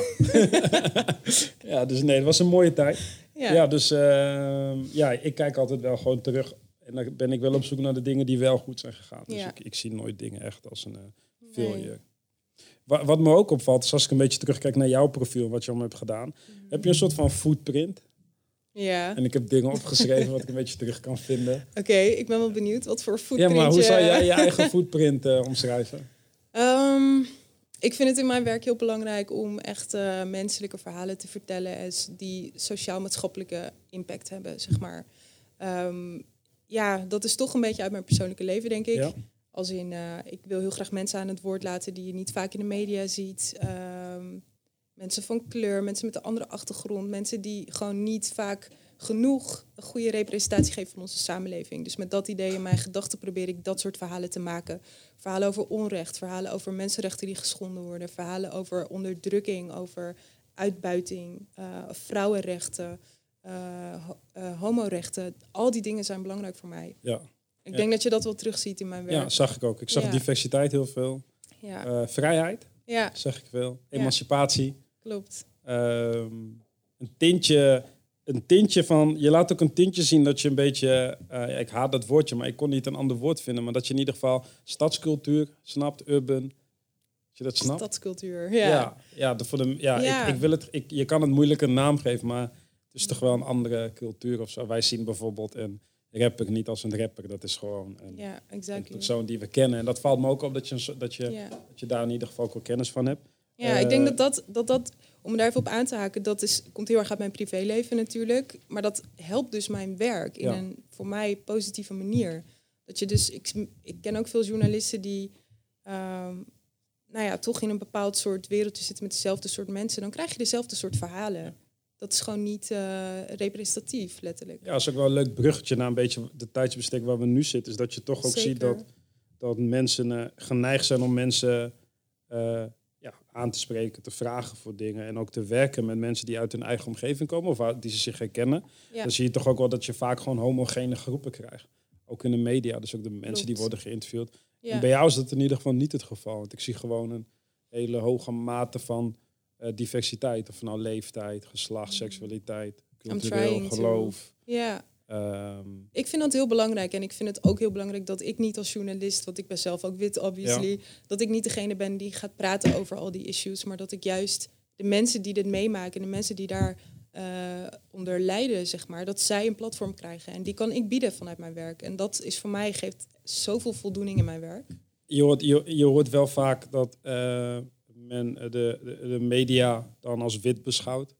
ja, 1.73 1.85
dus 1.85 2.01
nee, 2.03 2.15
het 2.15 2.25
was 2.25 2.39
een 2.39 2.47
mooie 2.47 2.73
tijd. 2.73 2.99
Ja, 3.33 3.53
Ja, 3.53 3.67
dus 3.67 3.91
eh, 3.91 4.93
ja, 4.93 5.11
ik 5.11 5.35
kijk 5.35 5.57
altijd 5.57 5.81
wel 5.81 5.97
gewoon 5.97 6.21
terug. 6.21 6.53
En 6.85 6.95
dan 6.95 7.15
ben 7.15 7.31
ik 7.31 7.39
wel 7.39 7.53
op 7.53 7.63
zoek 7.63 7.79
naar 7.79 7.93
de 7.93 8.01
dingen 8.01 8.25
die 8.25 8.37
wel 8.39 8.57
goed 8.57 8.79
zijn 8.79 8.93
gegaan. 8.93 9.23
Dus 9.25 9.37
Ja. 9.37 9.49
ik, 9.49 9.59
ik 9.59 9.75
zie 9.75 9.93
nooit 9.93 10.19
dingen 10.19 10.41
echt 10.41 10.69
als 10.69 10.85
een 10.85 10.93
uh, 10.93 10.99
Nee. 11.55 11.67
failure. 11.69 11.99
Wa- 12.83 13.05
Wat 13.05 13.19
me 13.19 13.33
ook 13.35 13.51
opvalt, 13.51 13.83
is 13.83 13.93
als 13.93 14.05
ik 14.05 14.11
een 14.11 14.17
beetje 14.17 14.39
terugkijk 14.39 14.75
naar 14.75 14.87
jouw 14.87 15.07
profiel, 15.07 15.49
wat 15.49 15.61
je 15.63 15.69
allemaal 15.69 15.87
hebt 15.87 15.99
gedaan. 15.99 16.35
Heb 16.69 16.83
je 16.83 16.89
een 16.89 16.95
soort 16.95 17.13
van 17.13 17.31
footprint? 17.31 18.01
Ja. 18.83 19.15
En 19.15 19.25
ik 19.25 19.33
heb 19.33 19.49
dingen 19.49 19.71
opgeschreven 19.71 20.31
wat 20.31 20.41
ik 20.41 20.49
een 20.49 20.55
beetje 20.55 20.77
terug 20.77 20.99
kan 20.99 21.17
vinden. 21.17 21.67
oké, 21.79 21.97
ik 21.97 22.27
ben 22.27 22.39
wel 22.39 22.51
benieuwd 22.51 22.85
wat 22.85 23.03
voor 23.03 23.13
Ja, 23.13 23.19
footprint 23.19 23.55
maar 23.55 23.71
hoe 23.71 23.81
zou 23.81 24.01
jij 24.01 24.25
je 24.25 24.31
eigen 24.31 24.69
footprint 24.75 25.25
eh, 25.25 25.41
omschrijven? 25.45 26.09
Ehm, 26.51 27.19
ik 27.79 27.93
vind 27.93 28.09
het 28.09 28.17
in 28.17 28.25
mijn 28.27 28.43
werk 28.43 28.63
heel 28.63 28.75
belangrijk 28.75 29.31
om 29.31 29.59
echt 29.59 29.93
eh, 29.93 30.23
menselijke 30.23 30.77
verhalen 30.77 31.17
te 31.17 31.27
vertellen 31.27 31.91
die 32.17 32.51
sociaal-maatschappelijke 32.55 33.71
impact 33.89 34.29
hebben, 34.29 34.59
zeg 34.59 34.79
maar. 34.79 35.05
Ehm, 35.57 36.19
ja, 36.65 37.05
dat 37.07 37.23
is 37.23 37.35
toch 37.35 37.53
een 37.53 37.61
beetje 37.61 37.81
uit 37.81 37.91
mijn 37.91 38.03
persoonlijke 38.03 38.43
leven, 38.43 38.69
denk 38.69 38.85
ik. 38.85 38.95
Ja. 38.95 39.13
Als 39.51 39.69
in, 39.69 39.93
eh, 39.93 40.17
ik 40.25 40.39
wil 40.43 40.59
heel 40.59 40.69
graag 40.69 40.91
mensen 40.91 41.19
aan 41.19 41.27
het 41.27 41.41
woord 41.41 41.63
laten 41.63 41.93
die 41.93 42.05
je 42.05 42.13
niet 42.13 42.31
vaak 42.31 42.53
in 42.53 42.59
de 42.59 42.65
media 42.65 43.07
ziet. 43.07 43.53
Ehm, 43.59 44.37
mensen 44.97 45.23
van 45.23 45.47
kleur, 45.47 45.83
mensen 45.83 46.05
met 46.05 46.15
een 46.15 46.21
andere 46.21 46.47
achtergrond, 46.47 47.07
mensen 47.09 47.41
die 47.41 47.71
gewoon 47.73 48.03
niet 48.03 48.31
vaak 48.33 48.67
genoeg 48.97 49.65
een 49.75 49.83
goede 49.83 50.11
representatie 50.11 50.73
geven 50.73 50.91
van 50.91 51.01
onze 51.01 51.17
samenleving. 51.17 51.83
Dus 51.83 51.95
met 51.95 52.11
dat 52.11 52.27
idee 52.27 52.53
in 52.53 52.61
mijn 52.61 52.77
gedachten 52.77 53.17
probeer 53.17 53.47
ik 53.47 53.63
dat 53.63 53.79
soort 53.79 53.97
verhalen 53.97 54.29
te 54.29 54.39
maken. 54.39 54.81
Verhalen 55.15 55.47
over 55.47 55.67
onrecht, 55.67 56.17
verhalen 56.17 56.51
over 56.51 56.73
mensenrechten 56.73 57.25
die 57.27 57.35
geschonden 57.35 57.83
worden, 57.83 58.09
verhalen 58.09 58.51
over 58.51 58.87
onderdrukking, 58.87 59.71
over 59.73 60.15
uitbuiting, 60.53 61.47
eh, 61.53 61.83
vrouwenrechten, 61.91 62.99
eh, 63.41 64.05
ho- 64.07 64.19
eh, 64.31 64.59
homorechten. 64.61 65.35
Al 65.51 65.71
die 65.71 65.81
dingen 65.81 66.03
zijn 66.05 66.21
belangrijk 66.21 66.55
voor 66.55 66.69
mij. 66.69 66.95
Ja. 67.01 67.21
Ik 67.63 67.75
denk 67.75 67.91
dat 67.91 68.03
je 68.03 68.09
dat 68.09 68.23
wel 68.23 68.35
terugziet 68.35 68.79
in 68.79 68.87
mijn 68.87 69.05
werk. 69.05 69.21
Ja, 69.21 69.29
zag 69.29 69.55
ik 69.55 69.63
ook. 69.63 69.81
Ik 69.81 69.89
zag 69.89 70.03
Ja. 70.03 70.11
diversiteit 70.11 70.71
heel 70.71 70.85
veel. 70.85 71.21
Ja, 71.59 72.07
vrijheid, 72.07 72.67
ja 72.85 73.09
zeg 73.13 73.37
ik 73.39 73.45
veel. 73.49 73.79
Emancipatie. 73.89 74.85
Klopt. 75.07 75.45
Ehm, 75.63 76.35
een 76.97 77.13
tintje, 77.17 77.83
een 78.23 78.45
tintje 78.45 78.83
van, 78.83 79.15
je 79.17 79.29
laat 79.29 79.51
ook 79.51 79.61
een 79.61 79.73
tintje 79.73 80.03
zien 80.03 80.23
dat 80.23 80.41
je 80.41 80.49
een 80.49 80.55
beetje, 80.55 81.17
eh, 81.27 81.59
ik 81.59 81.69
haat 81.69 81.91
dat 81.91 82.05
woordje, 82.05 82.35
maar 82.35 82.47
ik 82.47 82.55
kon 82.55 82.69
niet 82.69 82.85
een 82.85 82.95
ander 82.95 83.17
woord 83.17 83.41
vinden, 83.41 83.63
maar 83.63 83.73
dat 83.73 83.87
je 83.87 83.93
in 83.93 83.99
ieder 83.99 84.13
geval 84.13 84.45
stadscultuur 84.63 85.47
snapt, 85.63 86.07
urban, 86.09 86.41
dat 86.41 87.37
je 87.37 87.43
dat 87.43 87.57
snapt. 87.57 87.79
Stadscultuur. 87.79 88.51
ja, 88.53 88.67
Ja. 88.67 88.97
ja, 89.15 89.33
de, 89.33 89.45
voor 89.45 89.57
de, 89.57 89.75
ja, 89.77 90.01
Ja. 90.01 90.25
Ik, 90.27 90.33
ik 90.33 90.39
wil 90.39 90.51
het, 90.51 90.67
ik, 90.71 90.91
je 90.91 91.05
kan 91.05 91.21
het 91.21 91.29
moeilijk 91.29 91.61
een 91.61 91.73
naam 91.73 91.97
geven, 91.97 92.27
maar 92.27 92.41
het 92.41 92.51
is 93.01 93.05
toch 93.05 93.19
wel 93.19 93.33
een 93.33 93.41
andere 93.43 93.91
cultuur 93.93 94.41
of 94.41 94.49
zo. 94.49 94.67
Wij 94.67 94.81
zien 94.81 95.03
bijvoorbeeld 95.03 95.55
een 95.55 95.81
rapper 96.11 96.51
niet 96.51 96.67
als 96.67 96.83
een 96.83 96.97
rapper, 96.97 97.27
dat 97.27 97.43
is 97.43 97.55
gewoon 97.55 97.97
een, 98.01 98.15
Ja, 98.15 98.39
een 98.49 98.83
persoon 98.89 99.25
die 99.25 99.39
we 99.39 99.47
kennen. 99.47 99.79
En 99.79 99.85
dat 99.85 99.99
valt 99.99 100.19
me 100.19 100.27
ook 100.27 100.41
op 100.41 100.53
dat 100.53 100.67
je, 100.69 100.95
dat 100.97 101.15
je, 101.15 101.31
Ja. 101.31 101.49
dat 101.49 101.79
je 101.79 101.85
daar 101.85 102.03
in 102.03 102.09
ieder 102.09 102.27
geval 102.27 102.45
ook 102.45 102.53
wel 102.53 102.61
kennis 102.63 102.91
van 102.91 103.05
hebt. 103.05 103.27
Ja, 103.57 103.77
ik 103.77 103.83
Eh, 103.83 103.89
denk 103.89 104.05
dat 104.05 104.17
dat, 104.17 104.43
dat 104.47 104.67
dat, 104.67 104.91
om 105.21 105.37
daar 105.37 105.47
even 105.47 105.59
op 105.59 105.67
aan 105.67 105.85
te 105.85 105.95
haken, 105.95 106.23
dat 106.23 106.41
is, 106.41 106.63
komt 106.71 106.87
heel 106.87 106.97
erg 106.99 107.09
uit 107.09 107.19
mijn 107.19 107.31
privéleven 107.31 107.97
natuurlijk. 107.97 108.59
Maar 108.67 108.81
dat 108.81 109.01
helpt 109.15 109.51
dus 109.51 109.67
mijn 109.67 109.97
werk 109.97 110.37
in 110.37 110.45
Ja. 110.47 110.57
een 110.57 110.83
voor 110.89 111.07
mij 111.07 111.35
positieve 111.37 111.93
manier. 111.93 112.43
Dat 112.85 112.99
je 112.99 113.05
dus, 113.05 113.29
ik, 113.29 113.53
ik 113.81 114.01
ken 114.01 114.15
ook 114.15 114.27
veel 114.27 114.43
journalisten 114.43 115.01
die, 115.01 115.31
ehm, 115.83 116.35
nou 117.07 117.25
ja, 117.25 117.37
toch 117.37 117.61
in 117.61 117.69
een 117.69 117.77
bepaald 117.77 118.17
soort 118.17 118.47
wereldje 118.47 118.83
zitten 118.83 119.03
met 119.03 119.13
dezelfde 119.13 119.47
soort 119.47 119.67
mensen. 119.67 120.01
Dan 120.01 120.11
krijg 120.11 120.31
je 120.31 120.37
dezelfde 120.37 120.75
soort 120.75 120.95
verhalen. 120.95 121.55
Dat 121.97 122.13
is 122.13 122.21
gewoon 122.21 122.43
niet 122.43 122.71
eh, 122.71 123.25
representatief, 123.35 124.21
letterlijk. 124.21 124.59
Ja, 124.65 124.71
dat 124.71 124.81
is 124.81 124.89
ook 124.89 124.95
wel 124.95 125.05
een 125.05 125.11
leuk 125.13 125.33
bruggetje 125.33 125.75
naar 125.75 125.87
een 125.87 125.93
beetje 125.93 126.29
de 126.33 126.51
tijdsbestek 126.51 127.03
waar 127.05 127.19
we 127.19 127.25
nu 127.25 127.43
zitten. 127.43 127.71
Is 127.71 127.77
dat 127.77 127.93
je 127.93 128.03
toch 128.03 128.17
ook 128.25 128.31
Zeker. 128.31 128.41
ziet 128.41 128.59
dat, 128.59 128.83
dat 129.37 129.57
mensen 129.57 130.11
eh, 130.11 130.25
geneigd 130.35 130.85
zijn 130.85 131.01
om 131.01 131.13
mensen 131.13 131.73
eh, 132.27 132.63
aan 133.37 133.51
te 133.51 133.59
spreken, 133.59 134.01
te 134.01 134.11
vragen 134.11 134.57
voor 134.57 134.75
dingen. 134.75 135.05
En 135.05 135.19
ook 135.19 135.29
te 135.29 135.43
werken 135.43 135.85
met 135.85 135.97
mensen 135.97 136.25
die 136.25 136.39
uit 136.39 136.51
hun 136.51 136.63
eigen 136.63 136.87
omgeving 136.87 137.29
komen 137.29 137.49
of 137.49 137.75
die 137.79 137.91
ze 137.91 137.97
zich 137.97 138.17
herkennen. 138.19 138.63
Ja. 138.93 139.01
Dan 139.01 139.11
zie 139.11 139.23
je 139.25 139.31
toch 139.31 139.47
ook 139.47 139.57
wel 139.57 139.69
dat 139.69 139.85
je 139.85 139.93
vaak 139.93 140.19
gewoon 140.19 140.37
homogene 140.37 140.95
groepen 140.95 141.31
krijgt. 141.31 141.67
Ook 142.05 142.23
in 142.23 142.31
de 142.31 142.37
media, 142.37 142.79
dus 142.79 142.95
ook 142.95 143.03
de 143.03 143.09
mensen 143.09 143.45
die 143.45 143.55
worden 143.55 143.79
geïnterviewd. 143.79 144.37
En 144.61 144.79
bij 144.79 144.89
jou 144.89 145.07
is 145.07 145.15
dat 145.15 145.31
in 145.31 145.39
ieder 145.39 145.57
geval 145.57 145.73
niet 145.73 145.91
het 145.91 146.03
geval. 146.03 146.37
Want 146.37 146.53
ik 146.53 146.59
zie 146.59 146.73
gewoon 146.73 147.11
een 147.11 147.27
hele 147.69 147.97
hoge 147.97 148.31
mate 148.31 148.79
van 148.79 149.17
eh, 149.57 149.71
diversiteit. 149.75 150.49
Of 150.49 150.61
nou 150.61 150.79
leeftijd, 150.79 151.45
geslacht, 151.45 151.93
seksualiteit, 151.93 152.83
cultureel, 152.97 153.41
Mm. 153.41 153.47
trying 153.55 153.69
to- 153.69 153.75
geloof. 153.75 154.33
ja, 154.45 154.85
Ehm, 155.07 155.69
Ik 155.91 156.07
vind 156.07 156.21
dat 156.21 156.33
heel 156.33 156.47
belangrijk. 156.47 156.93
En 156.93 157.01
ik 157.01 157.13
vind 157.13 157.29
het 157.29 157.43
ook 157.43 157.59
heel 157.59 157.71
belangrijk 157.71 158.05
dat 158.05 158.21
ik 158.21 158.37
niet 158.37 158.57
als 158.57 158.73
journalist, 158.73 159.25
want 159.25 159.37
ik 159.37 159.47
ben 159.47 159.57
zelf 159.57 159.83
ook 159.83 159.97
wit, 159.97 160.19
obviously, 160.19 160.79
dat 161.07 161.21
ik 161.21 161.29
niet 161.29 161.43
degene 161.43 161.75
ben 161.75 161.97
die 161.97 162.13
gaat 162.13 162.35
praten 162.35 162.75
over 162.75 162.97
al 162.97 163.11
die 163.11 163.23
issues, 163.23 163.63
maar 163.63 163.77
dat 163.77 163.91
ik 163.91 164.03
juist 164.03 164.49
de 164.75 164.83
mensen 164.83 165.21
die 165.21 165.33
dit 165.33 165.45
meemaken, 165.45 166.01
de 166.01 166.07
mensen 166.07 166.35
die 166.35 166.47
daar 166.47 166.77
eh, 167.11 167.23
onder 167.91 168.19
lijden, 168.19 168.67
zeg 168.67 168.87
maar, 168.87 169.05
dat 169.05 169.19
zij 169.19 169.47
een 169.47 169.55
platform 169.55 169.93
krijgen. 169.93 170.33
En 170.33 170.43
die 170.43 170.53
kan 170.53 170.71
ik 170.71 170.87
bieden 170.87 171.13
vanuit 171.13 171.37
mijn 171.37 171.53
werk. 171.53 171.81
En 171.81 171.95
dat 171.95 172.21
is 172.21 172.39
voor 172.39 172.49
mij, 172.49 172.73
geeft 172.73 173.07
zoveel 173.23 173.73
voldoening 173.73 174.17
in 174.17 174.25
mijn 174.25 174.39
werk. 174.39 174.65
je, 175.05 175.23
hoort, 175.23 175.41
je, 175.41 175.61
je 175.65 175.85
hoort 175.85 176.09
wel 176.09 176.27
vaak 176.27 176.71
dat 176.71 176.97
eh, 177.01 177.57
men 177.85 178.33
de, 178.33 178.49
de, 178.49 179.07
de 179.07 179.19
media 179.19 179.95
dan 179.99 180.21
als 180.21 180.39
wit 180.39 180.63
beschouwt. 180.63 181.15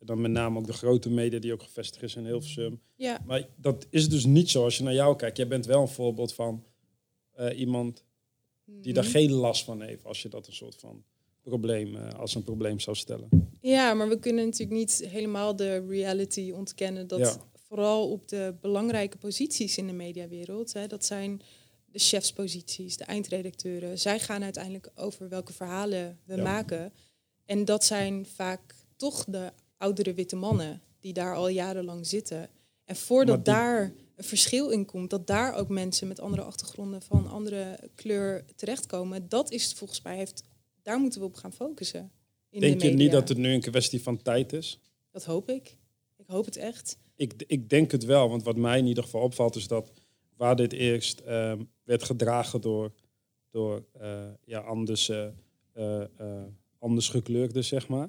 En 0.00 0.06
dan 0.06 0.20
met 0.20 0.30
name 0.30 0.58
ook 0.58 0.66
de 0.66 0.72
grote 0.72 1.10
media 1.10 1.38
die 1.38 1.52
ook 1.52 1.62
gevestigd 1.62 2.02
is 2.02 2.16
in 2.16 2.24
Hilversum. 2.26 2.80
Ja, 2.96 3.20
Maar 3.26 3.46
dat 3.56 3.86
is 3.90 4.08
dus 4.08 4.24
niet 4.24 4.50
zo 4.50 4.64
als 4.64 4.76
je 4.78 4.82
naar 4.84 4.94
jou 4.94 5.16
kijkt. 5.16 5.36
Jij 5.36 5.48
bent 5.48 5.66
wel 5.66 5.80
een 5.80 5.88
voorbeeld 5.88 6.34
van 6.34 6.64
eh, 7.34 7.58
iemand 7.58 8.04
die 8.64 8.92
daar 8.92 9.04
Mhm. 9.04 9.12
geen 9.12 9.30
last 9.32 9.64
van 9.64 9.80
heeft. 9.82 10.04
Als 10.04 10.22
je 10.22 10.28
dat 10.28 10.46
een 10.46 10.52
soort 10.52 10.74
van 10.76 11.04
probleem, 11.42 11.96
eh, 11.96 12.18
als 12.18 12.34
een 12.34 12.42
probleem 12.44 12.80
zou 12.80 12.96
stellen. 12.96 13.28
Ja, 13.60 13.94
maar 13.94 14.08
we 14.08 14.18
kunnen 14.18 14.44
natuurlijk 14.44 14.78
niet 14.78 15.04
helemaal 15.08 15.56
de 15.56 15.86
reality 15.86 16.50
ontkennen 16.50 17.06
dat 17.06 17.18
Ja. 17.18 17.36
vooral 17.54 18.10
op 18.10 18.28
de 18.28 18.54
belangrijke 18.60 19.16
posities 19.18 19.78
in 19.78 19.86
de 19.86 19.92
mediawereld, 19.92 20.72
hè, 20.72 20.86
dat 20.86 21.04
zijn 21.04 21.40
de 21.86 21.98
chefsposities, 21.98 22.96
de 22.96 23.04
eindredacteuren, 23.04 23.98
zij 23.98 24.20
gaan 24.20 24.42
uiteindelijk 24.42 24.90
over 24.94 25.28
welke 25.28 25.52
verhalen 25.52 26.18
we 26.24 26.36
Ja. 26.36 26.42
maken. 26.42 26.92
En 27.44 27.64
dat 27.64 27.84
zijn 27.84 28.26
vaak 28.26 28.74
toch 28.96 29.24
de 29.24 29.52
oudere 29.80 30.14
witte 30.14 30.36
mannen 30.36 30.82
die 31.00 31.12
daar 31.12 31.34
al 31.34 31.48
jarenlang 31.48 32.06
zitten. 32.06 32.48
En 32.84 32.96
voordat 32.96 33.44
die- 33.44 33.54
daar 33.54 33.92
een 34.16 34.24
verschil 34.24 34.68
in 34.70 34.84
komt, 34.84 35.10
dat 35.10 35.26
daar 35.26 35.54
ook 35.54 35.68
mensen 35.68 36.08
met 36.08 36.20
andere 36.20 36.42
achtergronden 36.42 37.02
van 37.02 37.26
andere 37.30 37.78
kleur 37.94 38.44
terechtkomen, 38.56 39.28
dat 39.28 39.50
is 39.50 39.72
volgens 39.72 40.02
mij, 40.02 40.16
heeft, 40.16 40.42
daar 40.82 40.98
moeten 41.00 41.20
we 41.20 41.26
op 41.26 41.34
gaan 41.34 41.52
focussen. 41.52 42.10
In 42.50 42.60
Denk 42.60 42.80
de 42.80 42.86
je 42.86 42.94
niet 42.94 43.10
dat 43.12 43.28
het 43.28 43.38
nu 43.38 43.52
een 43.52 43.60
kwestie 43.60 44.02
van 44.02 44.22
tijd 44.22 44.52
is? 44.52 44.80
Dat 45.10 45.24
hoop 45.24 45.48
ik. 45.50 45.76
Ik 46.16 46.26
hoop 46.26 46.44
het 46.44 46.56
echt. 46.56 46.98
Ik, 47.14 47.34
ik 47.46 47.68
denk 47.68 47.90
het 47.90 48.04
wel, 48.04 48.28
want 48.28 48.42
wat 48.42 48.56
mij 48.56 48.78
in 48.78 48.86
ieder 48.86 49.04
geval 49.04 49.22
opvalt 49.22 49.56
is 49.56 49.66
dat 49.66 49.92
waar 50.36 50.56
dit 50.56 50.72
eerst 50.72 51.20
ehm, 51.20 51.62
werd 51.84 52.02
gedragen 52.02 52.60
door, 52.60 52.92
door 53.50 53.84
eh, 53.92 54.28
ja, 54.44 54.60
anders, 54.60 55.08
eh, 55.08 55.26
anders 56.78 57.08
gekleurden, 57.08 57.64
zeg 57.64 57.88
maar, 57.88 58.08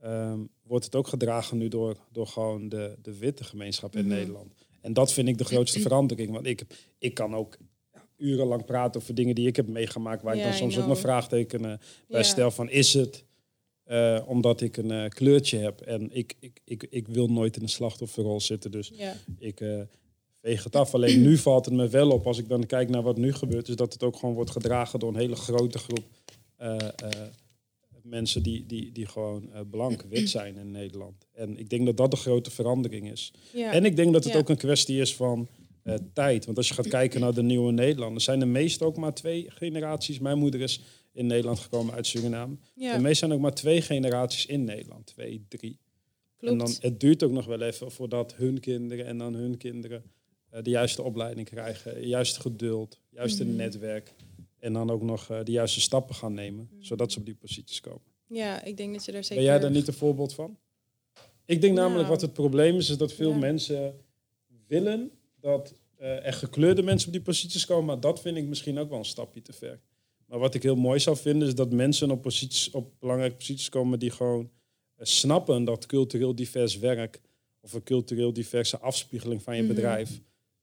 ehm, 0.00 0.38
wordt 0.62 0.84
het 0.84 0.94
ook 0.94 1.08
gedragen 1.08 1.58
nu 1.58 1.68
door, 1.68 1.96
door 2.12 2.26
gewoon 2.26 2.68
de, 2.68 2.96
de 3.02 3.18
witte 3.18 3.44
gemeenschap 3.44 3.96
in 3.96 4.06
Mhm. 4.06 4.14
Nederland. 4.14 4.52
En 4.80 4.92
dat 4.92 5.12
vind 5.12 5.28
ik 5.28 5.38
de 5.38 5.44
grootste 5.44 5.80
verandering, 5.80 6.30
want 6.30 6.46
ik, 6.46 6.62
ik 6.98 7.14
kan 7.14 7.34
ook 7.34 7.56
urenlang 8.16 8.64
praten 8.64 9.00
over 9.00 9.14
dingen 9.14 9.34
die 9.34 9.46
ik 9.46 9.56
heb 9.56 9.68
meegemaakt, 9.68 10.22
waar 10.22 10.36
ik 10.36 10.42
dan 10.42 10.52
soms 10.52 10.78
ook 10.78 10.86
mijn 10.86 10.98
vraagtekenen 10.98 11.80
bij 12.08 12.22
stel 12.24 12.50
van 12.50 12.70
is 12.70 12.94
het 12.94 13.24
eh, 13.84 14.22
omdat 14.26 14.60
ik 14.60 14.76
een 14.76 14.90
eh, 14.90 15.08
kleurtje 15.08 15.58
heb 15.58 15.80
en 15.80 16.08
ik, 16.12 16.34
ik, 16.40 16.60
ik, 16.64 16.86
ik 16.90 17.08
wil 17.08 17.26
nooit 17.28 17.56
in 17.56 17.62
een 17.62 17.68
slachtofferrol 17.68 18.40
zitten. 18.40 18.70
Dus 18.70 18.92
ik 19.38 19.60
eh, 19.60 19.80
veeg 20.42 20.64
het 20.64 20.76
af. 20.76 20.94
Alleen 20.94 21.22
nu 21.22 21.36
valt 21.36 21.64
het 21.64 21.74
me 21.74 21.88
wel 21.88 22.10
op 22.10 22.26
als 22.26 22.38
ik 22.38 22.48
dan 22.48 22.66
kijk 22.66 22.88
naar 22.88 23.02
wat 23.02 23.16
nu 23.16 23.32
gebeurt, 23.32 23.68
is 23.68 23.76
dat 23.76 23.92
het 23.92 24.02
ook 24.02 24.16
gewoon 24.16 24.34
wordt 24.34 24.50
gedragen 24.50 24.98
door 24.98 25.08
een 25.08 25.20
hele 25.20 25.36
grote 25.36 25.78
groep 25.78 26.04
mensen 28.08 28.42
die, 28.42 28.66
die, 28.66 28.92
die 28.92 29.06
gewoon 29.06 29.52
eh, 29.52 29.60
blank 29.70 30.04
wit 30.08 30.28
zijn 30.38 30.56
in 30.56 30.70
Nederland. 30.70 31.26
En 31.32 31.58
ik 31.58 31.70
denk 31.70 31.86
dat 31.86 31.96
dat 31.96 32.10
de 32.10 32.16
grote 32.16 32.50
verandering 32.50 33.10
is. 33.10 33.32
Ja. 33.54 33.72
En 33.72 33.84
ik 33.84 33.96
denk 33.96 34.12
dat 34.12 34.24
het 34.24 34.32
Ja. 34.32 34.38
ook 34.38 34.48
een 34.48 34.56
kwestie 34.56 35.00
is 35.00 35.14
van 35.14 35.48
eh, 35.82 35.94
tijd. 36.12 36.44
Want 36.44 36.56
als 36.56 36.68
je 36.68 36.74
gaat 36.74 36.88
kijken 36.88 37.20
naar 37.20 37.34
de 37.34 37.42
nieuwe 37.42 37.72
Nederlanders, 37.72 38.24
zijn 38.24 38.38
de 38.38 38.46
meeste 38.46 38.84
ook 38.84 38.96
maar 38.96 39.14
twee 39.14 39.46
generaties. 39.50 40.18
Mijn 40.18 40.38
moeder 40.38 40.60
is 40.60 40.80
in 41.12 41.26
Nederland 41.26 41.58
gekomen 41.58 41.94
uit 41.94 42.06
Suriname. 42.06 42.56
ja, 42.74 42.96
De 42.96 43.02
meeste 43.02 43.18
zijn 43.18 43.32
ook 43.32 43.40
maar 43.40 43.54
twee 43.54 43.82
generaties 43.82 44.46
in 44.46 44.64
Nederland. 44.64 45.06
Twee, 45.06 45.44
drie. 45.48 45.78
klopt. 46.36 46.52
En 46.52 46.58
dan, 46.58 46.74
het 46.80 47.00
duurt 47.00 47.22
ook 47.22 47.32
nog 47.32 47.46
wel 47.46 47.60
even 47.62 47.90
voordat 47.90 48.34
hun 48.34 48.60
kinderen 48.60 49.06
en 49.06 49.18
dan 49.18 49.34
hun 49.34 49.56
kinderen 49.56 50.02
eh, 50.50 50.62
de 50.62 50.70
juiste 50.70 51.02
opleiding 51.02 51.46
krijgen. 51.48 52.06
Juist 52.06 52.36
geduld, 52.36 53.00
juist 53.10 53.40
een 53.40 53.46
Mhm. 53.46 53.56
netwerk. 53.56 54.14
En 54.58 54.72
dan 54.72 54.90
ook 54.90 55.02
nog 55.02 55.30
eh, 55.30 55.44
de 55.44 55.52
juiste 55.52 55.80
stappen 55.80 56.14
gaan 56.14 56.34
nemen, 56.34 56.68
Mhm. 56.72 56.82
zodat 56.82 57.12
ze 57.12 57.18
op 57.18 57.24
die 57.24 57.34
posities 57.34 57.80
komen. 57.80 58.02
ja, 58.26 58.62
ik 58.64 58.76
denk 58.76 58.92
dat 58.94 59.04
je 59.04 59.12
daar 59.12 59.22
zeker... 59.24 59.36
Ben 59.36 59.52
jij 59.52 59.58
daar 59.58 59.70
niet 59.70 59.88
een 59.88 59.94
voorbeeld 59.94 60.34
van? 60.34 60.58
Ik 61.44 61.60
denk 61.60 61.74
namelijk 61.74 61.98
Nou. 62.00 62.10
wat 62.10 62.20
het 62.20 62.32
probleem 62.32 62.76
is, 62.76 62.90
is 62.90 62.96
dat 62.96 63.12
veel 63.12 63.30
Ja. 63.30 63.36
mensen 63.36 63.94
willen 64.66 65.10
dat 65.40 65.74
eh, 65.96 66.26
er 66.26 66.32
gekleurde 66.32 66.82
mensen 66.82 67.06
op 67.06 67.12
die 67.14 67.22
posities 67.22 67.64
komen. 67.66 67.84
Maar 67.84 68.00
dat 68.00 68.20
vind 68.20 68.36
ik 68.36 68.44
misschien 68.44 68.78
ook 68.78 68.88
wel 68.88 68.98
een 68.98 69.04
stapje 69.04 69.42
te 69.42 69.52
ver. 69.52 69.80
Maar 70.26 70.38
wat 70.38 70.54
ik 70.54 70.62
heel 70.62 70.76
mooi 70.76 71.00
zou 71.00 71.16
vinden, 71.16 71.48
is 71.48 71.54
dat 71.54 71.72
mensen 71.72 72.10
op, 72.10 72.22
posities, 72.22 72.70
op 72.70 72.92
belangrijke 72.98 73.36
posities 73.36 73.68
komen 73.68 73.98
die 73.98 74.10
gewoon 74.10 74.50
eh, 74.94 75.04
snappen 75.06 75.64
dat 75.64 75.86
cultureel 75.86 76.34
divers 76.34 76.78
werk 76.78 77.20
of 77.60 77.72
een 77.72 77.82
cultureel 77.82 78.32
diverse 78.32 78.78
afspiegeling 78.78 79.42
van 79.42 79.56
je 79.56 79.62
Mhm. 79.62 79.74
bedrijf 79.74 80.20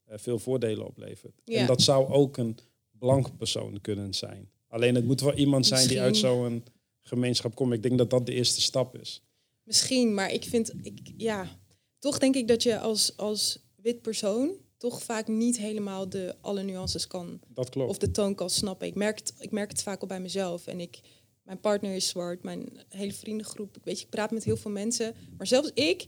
veel 0.08 0.40
voordelen 0.40 0.86
oplevert. 0.88 1.42
Ja. 1.44 1.60
En 1.60 1.68
dat 1.68 1.82
zou 1.82 2.08
ook 2.12 2.38
een 2.38 2.58
blanke 3.06 3.32
persoon 3.34 3.82
kunnen 3.82 4.14
zijn. 4.14 4.50
Alleen 4.68 4.96
het 4.96 5.06
moet 5.06 5.22
wel 5.22 5.34
iemand 5.34 5.66
zijn 5.66 5.88
die 5.88 6.02
uit 6.02 6.18
zo'n 6.18 6.64
gemeenschap 7.02 7.56
komt. 7.56 7.74
Ik 7.74 7.84
denk 7.84 7.98
dat 7.98 8.10
dat 8.10 8.26
de 8.26 8.34
eerste 8.34 8.62
stap 8.62 8.98
is. 8.98 9.22
Misschien, 9.64 10.14
maar 10.14 10.32
ik 10.32 10.44
vind... 10.44 10.74
Ik, 10.82 11.00
ja, 11.18 11.60
toch 12.00 12.20
denk 12.20 12.36
ik 12.36 12.48
dat 12.48 12.64
je 12.64 12.80
als, 12.80 13.18
als 13.18 13.60
wit 13.76 14.02
persoon 14.02 14.52
toch 14.78 15.04
vaak 15.04 15.28
niet 15.28 15.58
helemaal 15.58 16.10
de 16.10 16.36
alle 16.42 16.64
nuances 16.64 17.08
kan 17.08 17.40
Dat 17.48 17.70
klopt. 17.70 17.90
of 17.90 17.98
de 17.98 18.12
toon 18.12 18.36
kan 18.36 18.50
snappen. 18.50 18.88
Ik 18.88 18.96
merk 18.96 19.20
het, 19.20 19.34
ik 19.40 19.52
merk 19.52 19.70
het 19.72 19.84
vaak 19.84 20.02
al 20.02 20.08
bij 20.08 20.20
mezelf. 20.20 20.68
En 20.68 20.80
ik, 20.80 21.00
mijn 21.44 21.60
partner 21.60 21.96
is 21.96 22.08
zwart, 22.08 22.44
mijn 22.44 22.70
hele 22.90 23.14
vriendengroep. 23.14 23.78
Ik 23.78 23.84
weet 23.84 24.00
je, 24.00 24.06
ik 24.06 24.12
praat 24.12 24.32
met 24.32 24.44
heel 24.44 24.58
veel 24.58 24.72
mensen. 24.72 25.16
Maar 25.38 25.48
zelfs 25.48 25.72
ik 25.74 26.06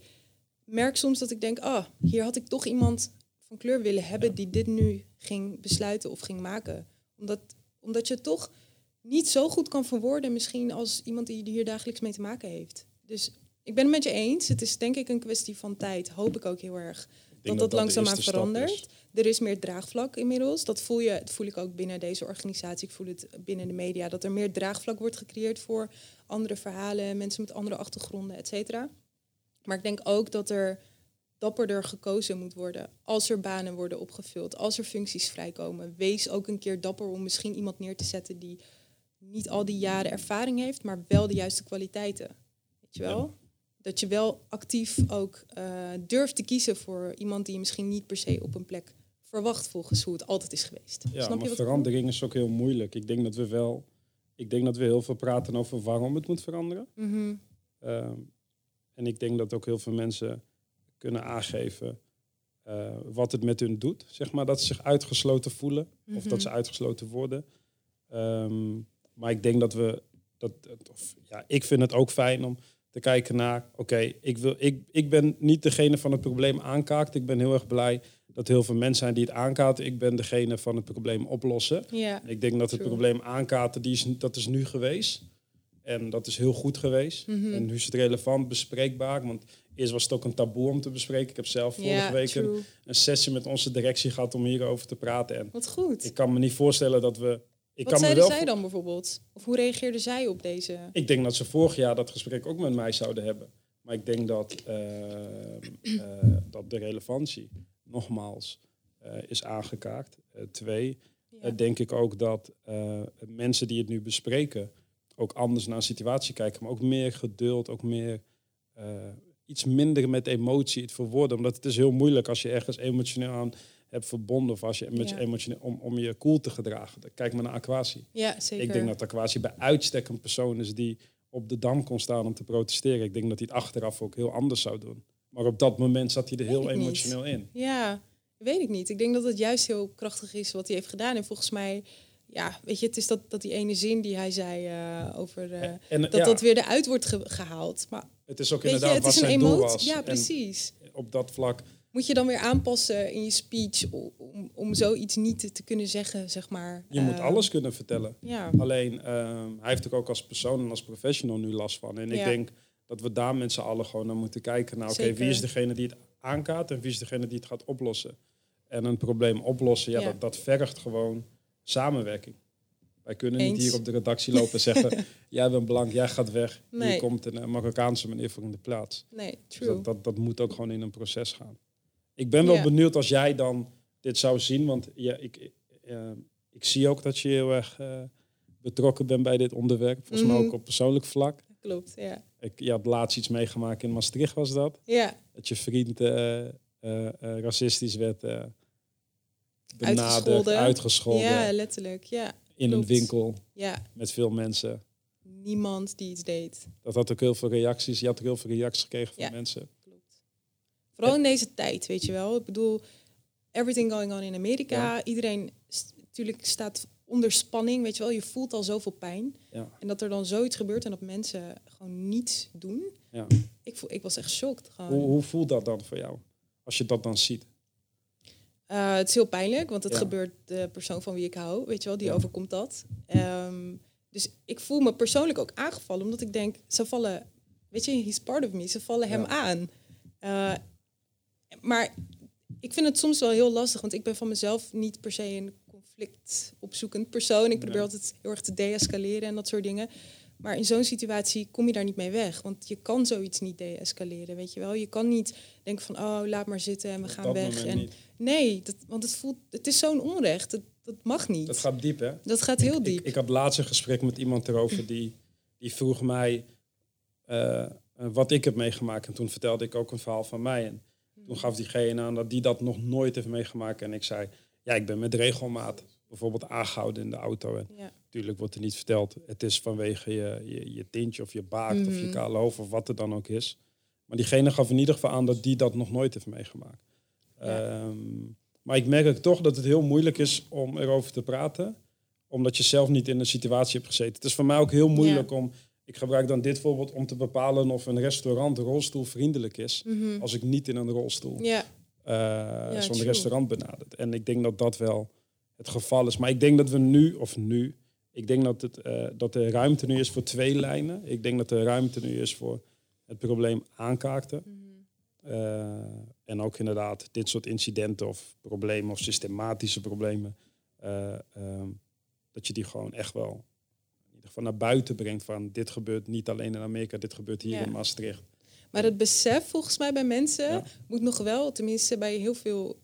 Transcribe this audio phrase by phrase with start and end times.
[0.64, 3.12] merk soms dat ik denk, ah, hier had ik toch iemand
[3.48, 6.88] van kleur willen hebben die dit nu ging besluiten of ging maken.
[7.18, 7.40] Omdat,
[7.80, 8.52] omdat je het toch
[9.02, 12.86] niet zo goed kan verwoorden misschien als iemand die hier dagelijks mee te maken heeft.
[13.06, 13.32] Dus
[13.64, 14.48] ik ben het met je eens.
[14.48, 16.10] Het is denk ik een kwestie van tijd.
[16.10, 17.10] Hoop ik ook heel erg.
[17.42, 18.72] Dat dat, langzaamaan verandert.
[18.72, 18.86] is.
[19.14, 20.66] Er is meer draagvlak inmiddels.
[20.66, 22.88] Dat voel, je, dat voel ik ook binnen deze organisatie.
[22.88, 24.10] Ik voel het binnen de media.
[24.10, 25.92] Dat er meer draagvlak wordt gecreëerd voor
[26.26, 28.90] andere verhalen, mensen met andere achtergronden, et cetera.
[29.64, 30.80] Maar ik denk ook dat er
[31.38, 32.89] dapperder gekozen moet worden.
[33.04, 35.93] Als er banen worden opgevuld, als er functies vrijkomen.
[35.97, 38.60] Wees ook een keer dapper om misschien iemand neer te zetten die
[39.19, 42.28] niet al die jaren ervaring heeft, maar wel de juiste kwaliteiten.
[42.82, 43.38] Weet je wel?
[43.82, 45.63] Dat je wel actief ook eh,
[46.08, 49.67] durft te kiezen voor iemand die je misschien niet per se op een plek verwacht
[49.67, 51.06] volgens hoe het altijd is geweest.
[51.12, 52.95] Ja, Snap maar verandering is ook heel moeilijk.
[52.95, 53.86] Ik denk dat we wel,
[54.36, 56.88] ik denk dat we heel veel praten over waarom het moet veranderen.
[56.95, 57.36] Mhm.
[57.80, 58.19] Ehm,
[58.93, 60.43] en ik denk dat ook heel veel mensen
[60.98, 62.00] kunnen aangeven
[62.64, 64.06] eh, wat het met hun doet.
[64.08, 67.46] Zeg maar dat ze zich uitgesloten voelen of dat ze uitgesloten worden.
[68.10, 68.76] Ehm,
[69.14, 70.02] maar ik denk dat we,
[70.38, 70.52] dat,
[70.92, 72.58] of, ja, ik vind het ook fijn om
[72.90, 77.16] te kijken naar, oké, ik wil, ik, ik ben niet degene van het probleem aankaart.
[77.16, 78.02] Ik ben heel erg blij
[78.34, 79.86] dat heel veel mensen zijn die het aankaarten.
[79.86, 81.84] Ik ben degene van het probleem oplossen.
[81.90, 82.92] Ja, Ik denk dat het True.
[82.92, 85.24] probleem aankaarten, die is, dat is nu geweest.
[85.82, 87.28] En dat is heel goed geweest.
[87.28, 87.54] Mhm.
[87.54, 89.28] En nu is het relevant, bespreekbaar.
[89.28, 89.44] Want
[89.78, 91.30] eerst was het ook een taboe om te bespreken.
[91.30, 92.63] Ik heb zelf vorige week een,
[92.96, 95.38] sessie met onze directie gehad om hierover te praten.
[95.38, 96.06] En Wat goed.
[96.06, 97.42] ik kan me niet voorstellen dat we...
[97.74, 99.22] Ik Wat kan me zeiden wel zij dan bijvoorbeeld?
[99.34, 100.80] Of hoe reageerden zij op deze?
[100.92, 103.52] Ik denk dat ze vorig jaar dat gesprek ook met mij zouden hebben.
[103.82, 107.50] Maar ik denk dat, eh, eh, dat de relevantie
[107.84, 108.60] nogmaals
[108.98, 110.18] eh, is aangekaart.
[110.32, 110.98] Eh, twee,
[111.42, 111.50] Ja.
[111.50, 112.52] denk ik ook dat
[113.26, 114.72] mensen die het nu bespreken
[115.16, 118.22] ook anders naar een situatie kijken, maar ook meer geduld, ook meer
[119.48, 121.38] iets minder met emotie het verwoorden.
[121.38, 123.52] Omdat het is heel moeilijk als je ergens emotioneel aan
[123.90, 125.18] hebt verbonden of als je met Ja.
[125.18, 127.02] emotioneel om, om je cool te gedragen.
[127.14, 128.06] Kijk maar naar Aquatie.
[128.12, 128.66] ja, zeker.
[128.66, 130.98] Ik denk dat Aquatie bij uitstek een persoon is die
[131.30, 133.04] op de dam kon staan om te protesteren.
[133.06, 135.04] Ik denk dat hij het achteraf ook heel anders zou doen.
[135.30, 136.70] Maar op dat moment zat hij er heel niet.
[136.70, 137.50] emotioneel in.
[137.54, 138.02] Ja,
[138.38, 138.90] weet ik niet.
[138.90, 141.16] Ik denk dat het juist heel krachtig is wat hij heeft gedaan.
[141.16, 141.84] En volgens mij,
[142.28, 145.54] ja, weet je, het is dat, dat die ene zin die hij zei eh, over...
[145.54, 147.88] eh, En dat ja, dat weer eruit wordt ge- gehaald.
[147.90, 149.72] Maar het is ook je, inderdaad het wat is een zijn doel emotie.
[149.74, 149.86] was.
[149.86, 150.74] Ja, En precies.
[150.94, 151.62] op dat vlak,
[151.92, 153.84] Moet je dan weer aanpassen in je speech
[154.18, 156.86] om, om zoiets niet te, te kunnen zeggen, zeg maar.
[156.90, 158.16] je moet Eh, alles kunnen vertellen.
[158.22, 161.98] Ja, Alleen, ehm, hij heeft er ook als persoon en als professional nu last van.
[161.98, 162.50] En ik denk
[162.88, 164.78] dat we daar met z'n allen gewoon naar moeten kijken.
[164.78, 167.66] Nou, oké, wie is degene die het aankaart en wie is degene die het gaat
[167.66, 168.18] oplossen?
[168.68, 170.06] En een probleem oplossen, ja, Ja.
[170.06, 171.26] Dat, dat vergt gewoon
[171.69, 172.36] samenwerking.
[173.03, 173.63] Wij kunnen niet Eens.
[173.63, 175.06] hier op de redactie lopen en zeggen...
[175.30, 176.62] jij bent blank, jij gaat weg.
[176.69, 176.99] Hier Nee.
[176.99, 179.06] komt een eh, Marokkaanse meneer voor in de plaats.
[179.12, 181.58] nee, Dus dat, dat, dat moet ook gewoon in een proces gaan.
[182.15, 184.65] Ik ben wel benieuwd als jij dan dit zou zien.
[184.65, 185.51] Want ja, ik,
[185.82, 186.12] eh,
[186.51, 188.01] ik zie ook dat je heel erg eh,
[188.62, 190.08] betrokken bent bij dit onderwerp.
[190.08, 190.45] Volgens mij Mhm.
[190.45, 191.39] ook op persoonlijk vlak.
[191.60, 192.23] Klopt, ja.
[192.39, 194.80] Ik, je had laatst iets meegemaakt in Maastricht, was dat?
[194.84, 195.99] Ja, Dat je vriend
[197.19, 198.23] racistisch werd
[199.77, 201.21] benaderd, Uitgescholden.
[201.23, 202.32] ja, letterlijk, ja.
[202.56, 204.84] in een winkel Ja, met veel mensen.
[205.23, 206.67] niemand die iets deed.
[206.82, 207.99] Dat had ook heel veel reacties.
[207.99, 209.30] Je had ook heel veel reacties gekregen van Ja.
[209.30, 209.69] mensen.
[209.84, 210.21] Klopt.
[210.93, 212.36] Vooral in deze tijd, weet je wel.
[212.36, 212.82] Ik bedoel,
[213.51, 215.03] everything going on in Amerika.
[215.03, 215.51] Iedereen
[215.95, 218.12] natuurlijk staat onder spanning, weet je wel.
[218.12, 219.36] Je voelt al zoveel pijn.
[219.51, 219.69] Ja.
[219.80, 222.84] En dat er dan zoiets gebeurt en dat mensen gewoon niets doen.
[223.12, 223.27] Ja.
[223.63, 224.69] Ik, voel, ik was echt shocked.
[224.69, 224.91] Gewoon.
[224.91, 226.17] Hoe, hoe voelt dat dan voor jou?
[226.63, 227.45] Als je dat dan ziet.
[228.67, 229.97] Eh, het is heel pijnlijk, want het Ja.
[229.99, 232.13] gebeurt de persoon van wie ik hou, weet je wel, die Ja.
[232.13, 232.84] overkomt dat.
[233.06, 233.75] Ehm,
[234.10, 237.30] dus ik voel me persoonlijk ook aangevallen, omdat ik denk, ze vallen,
[237.69, 239.69] weet je, he's part of me, ze vallen hem aan.
[240.19, 240.53] Eh,
[241.62, 241.93] maar
[242.60, 245.23] ik vind het soms wel heel lastig, want ik ben van mezelf niet per se
[245.23, 247.51] een conflict opzoekend persoon.
[247.51, 247.84] Ik probeer Nee.
[247.84, 249.89] altijd heel erg te deescaleren en dat soort dingen.
[250.38, 252.41] Maar in zo'n situatie kom je daar niet mee weg.
[252.41, 254.73] Want je kan zoiets niet deescaleren, weet je wel.
[254.73, 257.65] Je kan niet denken van, oh, laat maar zitten en we Op gaan weg.
[257.65, 257.93] En niet.
[258.17, 260.52] Nee, dat, want het, voelt, het is zo'n onrecht.
[260.52, 261.47] Dat, dat mag niet.
[261.47, 262.13] Dat gaat diep, hè?
[262.23, 263.00] Dat gaat heel diep.
[263.00, 265.15] Ik, ik had laatst een gesprek met iemand erover die,
[265.58, 266.45] die vroeg mij
[267.26, 269.08] eh, eh, wat ik heb meegemaakt.
[269.08, 270.65] En toen vertelde ik ook een verhaal van mij.
[270.65, 270.82] En
[271.26, 273.82] toen gaf diegene aan dat die dat nog nooit heeft meegemaakt.
[273.82, 274.30] En ik zei,
[274.62, 277.56] ja, ik ben met regelmaat bijvoorbeeld aangehouden in de auto.
[277.56, 277.91] En ja.
[278.06, 281.88] natuurlijk wordt er niet verteld, het is vanwege je, je, je tintje of je baard
[281.88, 282.12] of je Mhm.
[282.12, 283.58] kale hoofd of wat het dan ook is.
[284.06, 286.86] Maar diegene gaf in ieder geval aan dat die dat nog nooit heeft meegemaakt.
[287.39, 287.80] Ja.
[287.82, 287.98] Ehm,
[288.62, 291.76] maar ik merk toch dat het heel moeilijk is om erover te praten,
[292.28, 294.13] omdat je zelf niet in een situatie hebt gezeten.
[294.13, 295.52] Het is voor mij ook heel moeilijk om,
[295.86, 300.22] ik gebruik dan dit voorbeeld om te bepalen of een restaurant rolstoelvriendelijk is, Mhm.
[300.22, 301.65] als ik niet in een rolstoel ja.
[302.04, 303.96] eh, zo'n restaurant benadert.
[303.96, 305.10] En ik denk dat dat wel
[305.58, 306.17] het geval is.
[306.17, 307.76] Maar ik denk dat we nu, of nu,
[308.12, 311.02] ik denk dat, het, eh, dat er ruimte nu is voor twee lijnen.
[311.06, 312.62] Ik denk dat er ruimte nu is voor
[313.06, 314.43] het probleem aankaarten.
[314.46, 315.32] Mhm.
[315.34, 315.78] Eh,
[316.26, 320.36] en ook inderdaad dit soort incidenten of problemen of systematische problemen.
[320.78, 321.70] eh, ehm,
[322.32, 323.46] dat je die gewoon echt wel
[324.00, 327.41] in ieder geval naar buiten brengt van dit gebeurt niet alleen in Amerika, dit gebeurt
[327.41, 327.65] hier Ja.
[327.65, 328.24] in Maastricht.
[328.72, 330.63] Maar het besef volgens mij bij mensen Ja.
[330.88, 332.80] moet nog wel, tenminste bij heel veel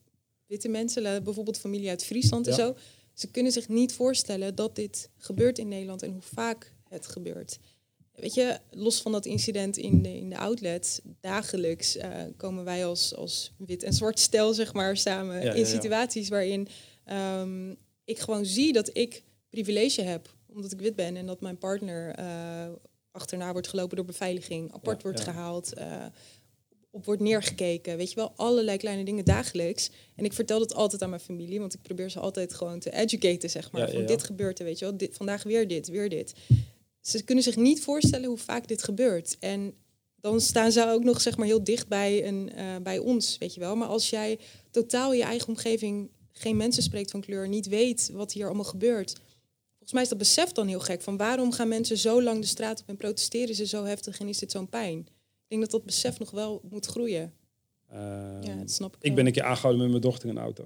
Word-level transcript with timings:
witte 0.48 0.68
mensen, 0.68 1.24
bijvoorbeeld 1.24 1.58
familie 1.58 1.90
uit 1.90 2.04
Friesland 2.04 2.48
en 2.48 2.54
zo, 2.54 2.76
ze 3.14 3.28
kunnen 3.28 3.52
zich 3.52 3.68
niet 3.68 3.94
voorstellen 3.94 4.56
dat 4.56 4.76
dit 4.76 5.10
gebeurt 5.18 5.60
in 5.60 5.68
Nederland 5.68 6.04
en 6.04 6.12
hoe 6.12 6.22
vaak 6.22 6.74
het 6.90 7.08
gebeurt. 7.08 7.60
Weet 8.14 8.34
je, 8.34 8.60
los 8.72 9.02
van 9.02 9.12
dat 9.12 9.26
incident 9.26 9.78
in 9.78 10.02
de, 10.02 10.18
in 10.18 10.30
de 10.30 10.38
outlet, 10.38 11.02
dagelijks 11.20 11.98
eh, 11.98 12.10
komen 12.38 12.64
wij 12.64 12.86
als, 12.86 13.16
als 13.16 13.52
wit 13.58 13.84
en 13.84 13.94
zwart 13.94 14.20
stel 14.20 14.54
zeg 14.54 14.74
maar 14.74 14.98
samen 14.98 15.44
Ja, 15.44 15.54
in 15.54 15.60
ja. 15.60 15.66
situaties 15.66 16.30
waarin 16.30 16.68
ehm, 17.06 17.74
ik 18.04 18.20
gewoon 18.20 18.46
zie 18.46 18.74
dat 18.74 18.90
ik 18.98 19.24
privilege 19.50 20.02
heb 20.02 20.36
omdat 20.54 20.72
ik 20.72 20.80
wit 20.80 20.96
ben 20.96 21.16
en 21.16 21.26
dat 21.26 21.42
mijn 21.42 21.58
partner 21.58 22.16
eh, 22.16 22.70
achterna 23.12 23.52
wordt 23.52 23.68
gelopen 23.68 23.96
door 23.96 24.06
beveiliging, 24.06 24.74
apart 24.74 25.02
wordt 25.02 25.20
gehaald, 25.20 25.74
eh, 25.74 26.06
op 26.94 27.06
wordt 27.06 27.22
neergekeken. 27.22 27.98
Weet 27.98 28.10
je 28.10 28.16
wel, 28.16 28.34
allerlei 28.36 28.78
kleine 28.78 29.04
dingen 29.04 29.26
dagelijks. 29.26 29.90
En 30.16 30.26
ik 30.26 30.34
vertel 30.34 30.60
dat 30.60 30.74
altijd 30.74 31.02
aan 31.02 31.10
mijn 31.10 31.22
familie, 31.22 31.60
want 31.60 31.74
ik 31.74 31.82
probeer 31.82 32.10
ze 32.10 32.20
altijd 32.20 32.54
gewoon 32.54 32.80
te 32.80 32.92
educaten, 32.92 33.50
zeg 33.50 33.72
maar. 33.72 33.82
Ja, 33.82 33.88
Van 33.88 34.02
ja. 34.02 34.08
dit 34.08 34.24
gebeurt 34.24 34.60
er, 34.60 34.66
weet 34.66 34.80
je 34.80 34.86
wel. 34.86 34.98
Dit, 34.98 35.16
vandaag 35.16 35.44
weer 35.44 35.68
dit, 35.68 35.88
weer 35.88 36.10
dit. 36.10 36.34
Ze 37.02 37.24
kunnen 37.24 37.44
zich 37.44 37.56
niet 37.56 37.82
voorstellen 37.82 38.28
hoe 38.28 38.38
vaak 38.38 38.68
dit 38.68 38.84
gebeurt. 38.84 39.38
En 39.40 39.74
dan 40.16 40.42
staan 40.42 40.72
ze 40.72 40.88
ook 40.88 41.04
nog 41.04 41.22
zeg 41.22 41.38
maar 41.38 41.48
heel 41.48 41.64
dicht 41.64 41.88
bij, 41.88 42.28
een, 42.28 42.52
eh, 42.54 42.76
bij 42.84 42.98
ons, 42.98 43.38
weet 43.38 43.54
je 43.54 43.60
wel. 43.60 43.76
Maar 43.76 43.88
als 43.88 44.10
jij 44.10 44.40
totaal 44.72 45.14
je 45.14 45.24
eigen 45.24 45.48
omgeving 45.48 46.10
geen 46.32 46.58
mensen 46.58 46.84
spreekt 46.84 47.12
van 47.12 47.22
kleur, 47.22 47.48
niet 47.48 47.68
weet 47.68 48.10
wat 48.14 48.34
hier 48.34 48.46
allemaal 48.46 48.64
gebeurt. 48.64 49.14
Volgens 49.70 49.94
mij 49.94 50.02
is 50.02 50.10
dat 50.10 50.18
besef 50.18 50.52
dan 50.52 50.68
heel 50.68 50.80
gek. 50.80 51.02
Van 51.02 51.18
waarom 51.18 51.52
gaan 51.52 51.68
mensen 51.68 51.98
zo 51.98 52.22
lang 52.22 52.42
de 52.42 52.48
straat 52.48 52.82
op 52.82 52.90
en 52.90 52.98
protesteren 52.98 53.56
ze 53.56 53.66
zo 53.66 53.84
heftig 53.84 54.20
en 54.20 54.28
is 54.28 54.40
dit 54.40 54.52
zo'n 54.52 54.70
pijn? 54.70 55.08
Ik 55.48 55.60
denk 55.60 55.62
dat 55.62 55.72
dat 55.72 55.86
besef 55.86 56.20
nog 56.20 56.32
wel 56.32 56.62
moet 56.70 56.86
groeien. 56.86 57.34
Ehm, 57.90 58.42
Ja, 58.44 58.56
dat 58.56 58.72
snap 58.72 58.96
ik. 58.96 59.02
Ik 59.02 59.08
wel. 59.08 59.16
ben 59.16 59.26
een 59.26 59.32
keer 59.32 59.44
aangehouden 59.44 59.82
met 59.82 59.90
mijn 59.90 60.02
dochter 60.02 60.30
in 60.30 60.36
een 60.36 60.42
auto. 60.44 60.66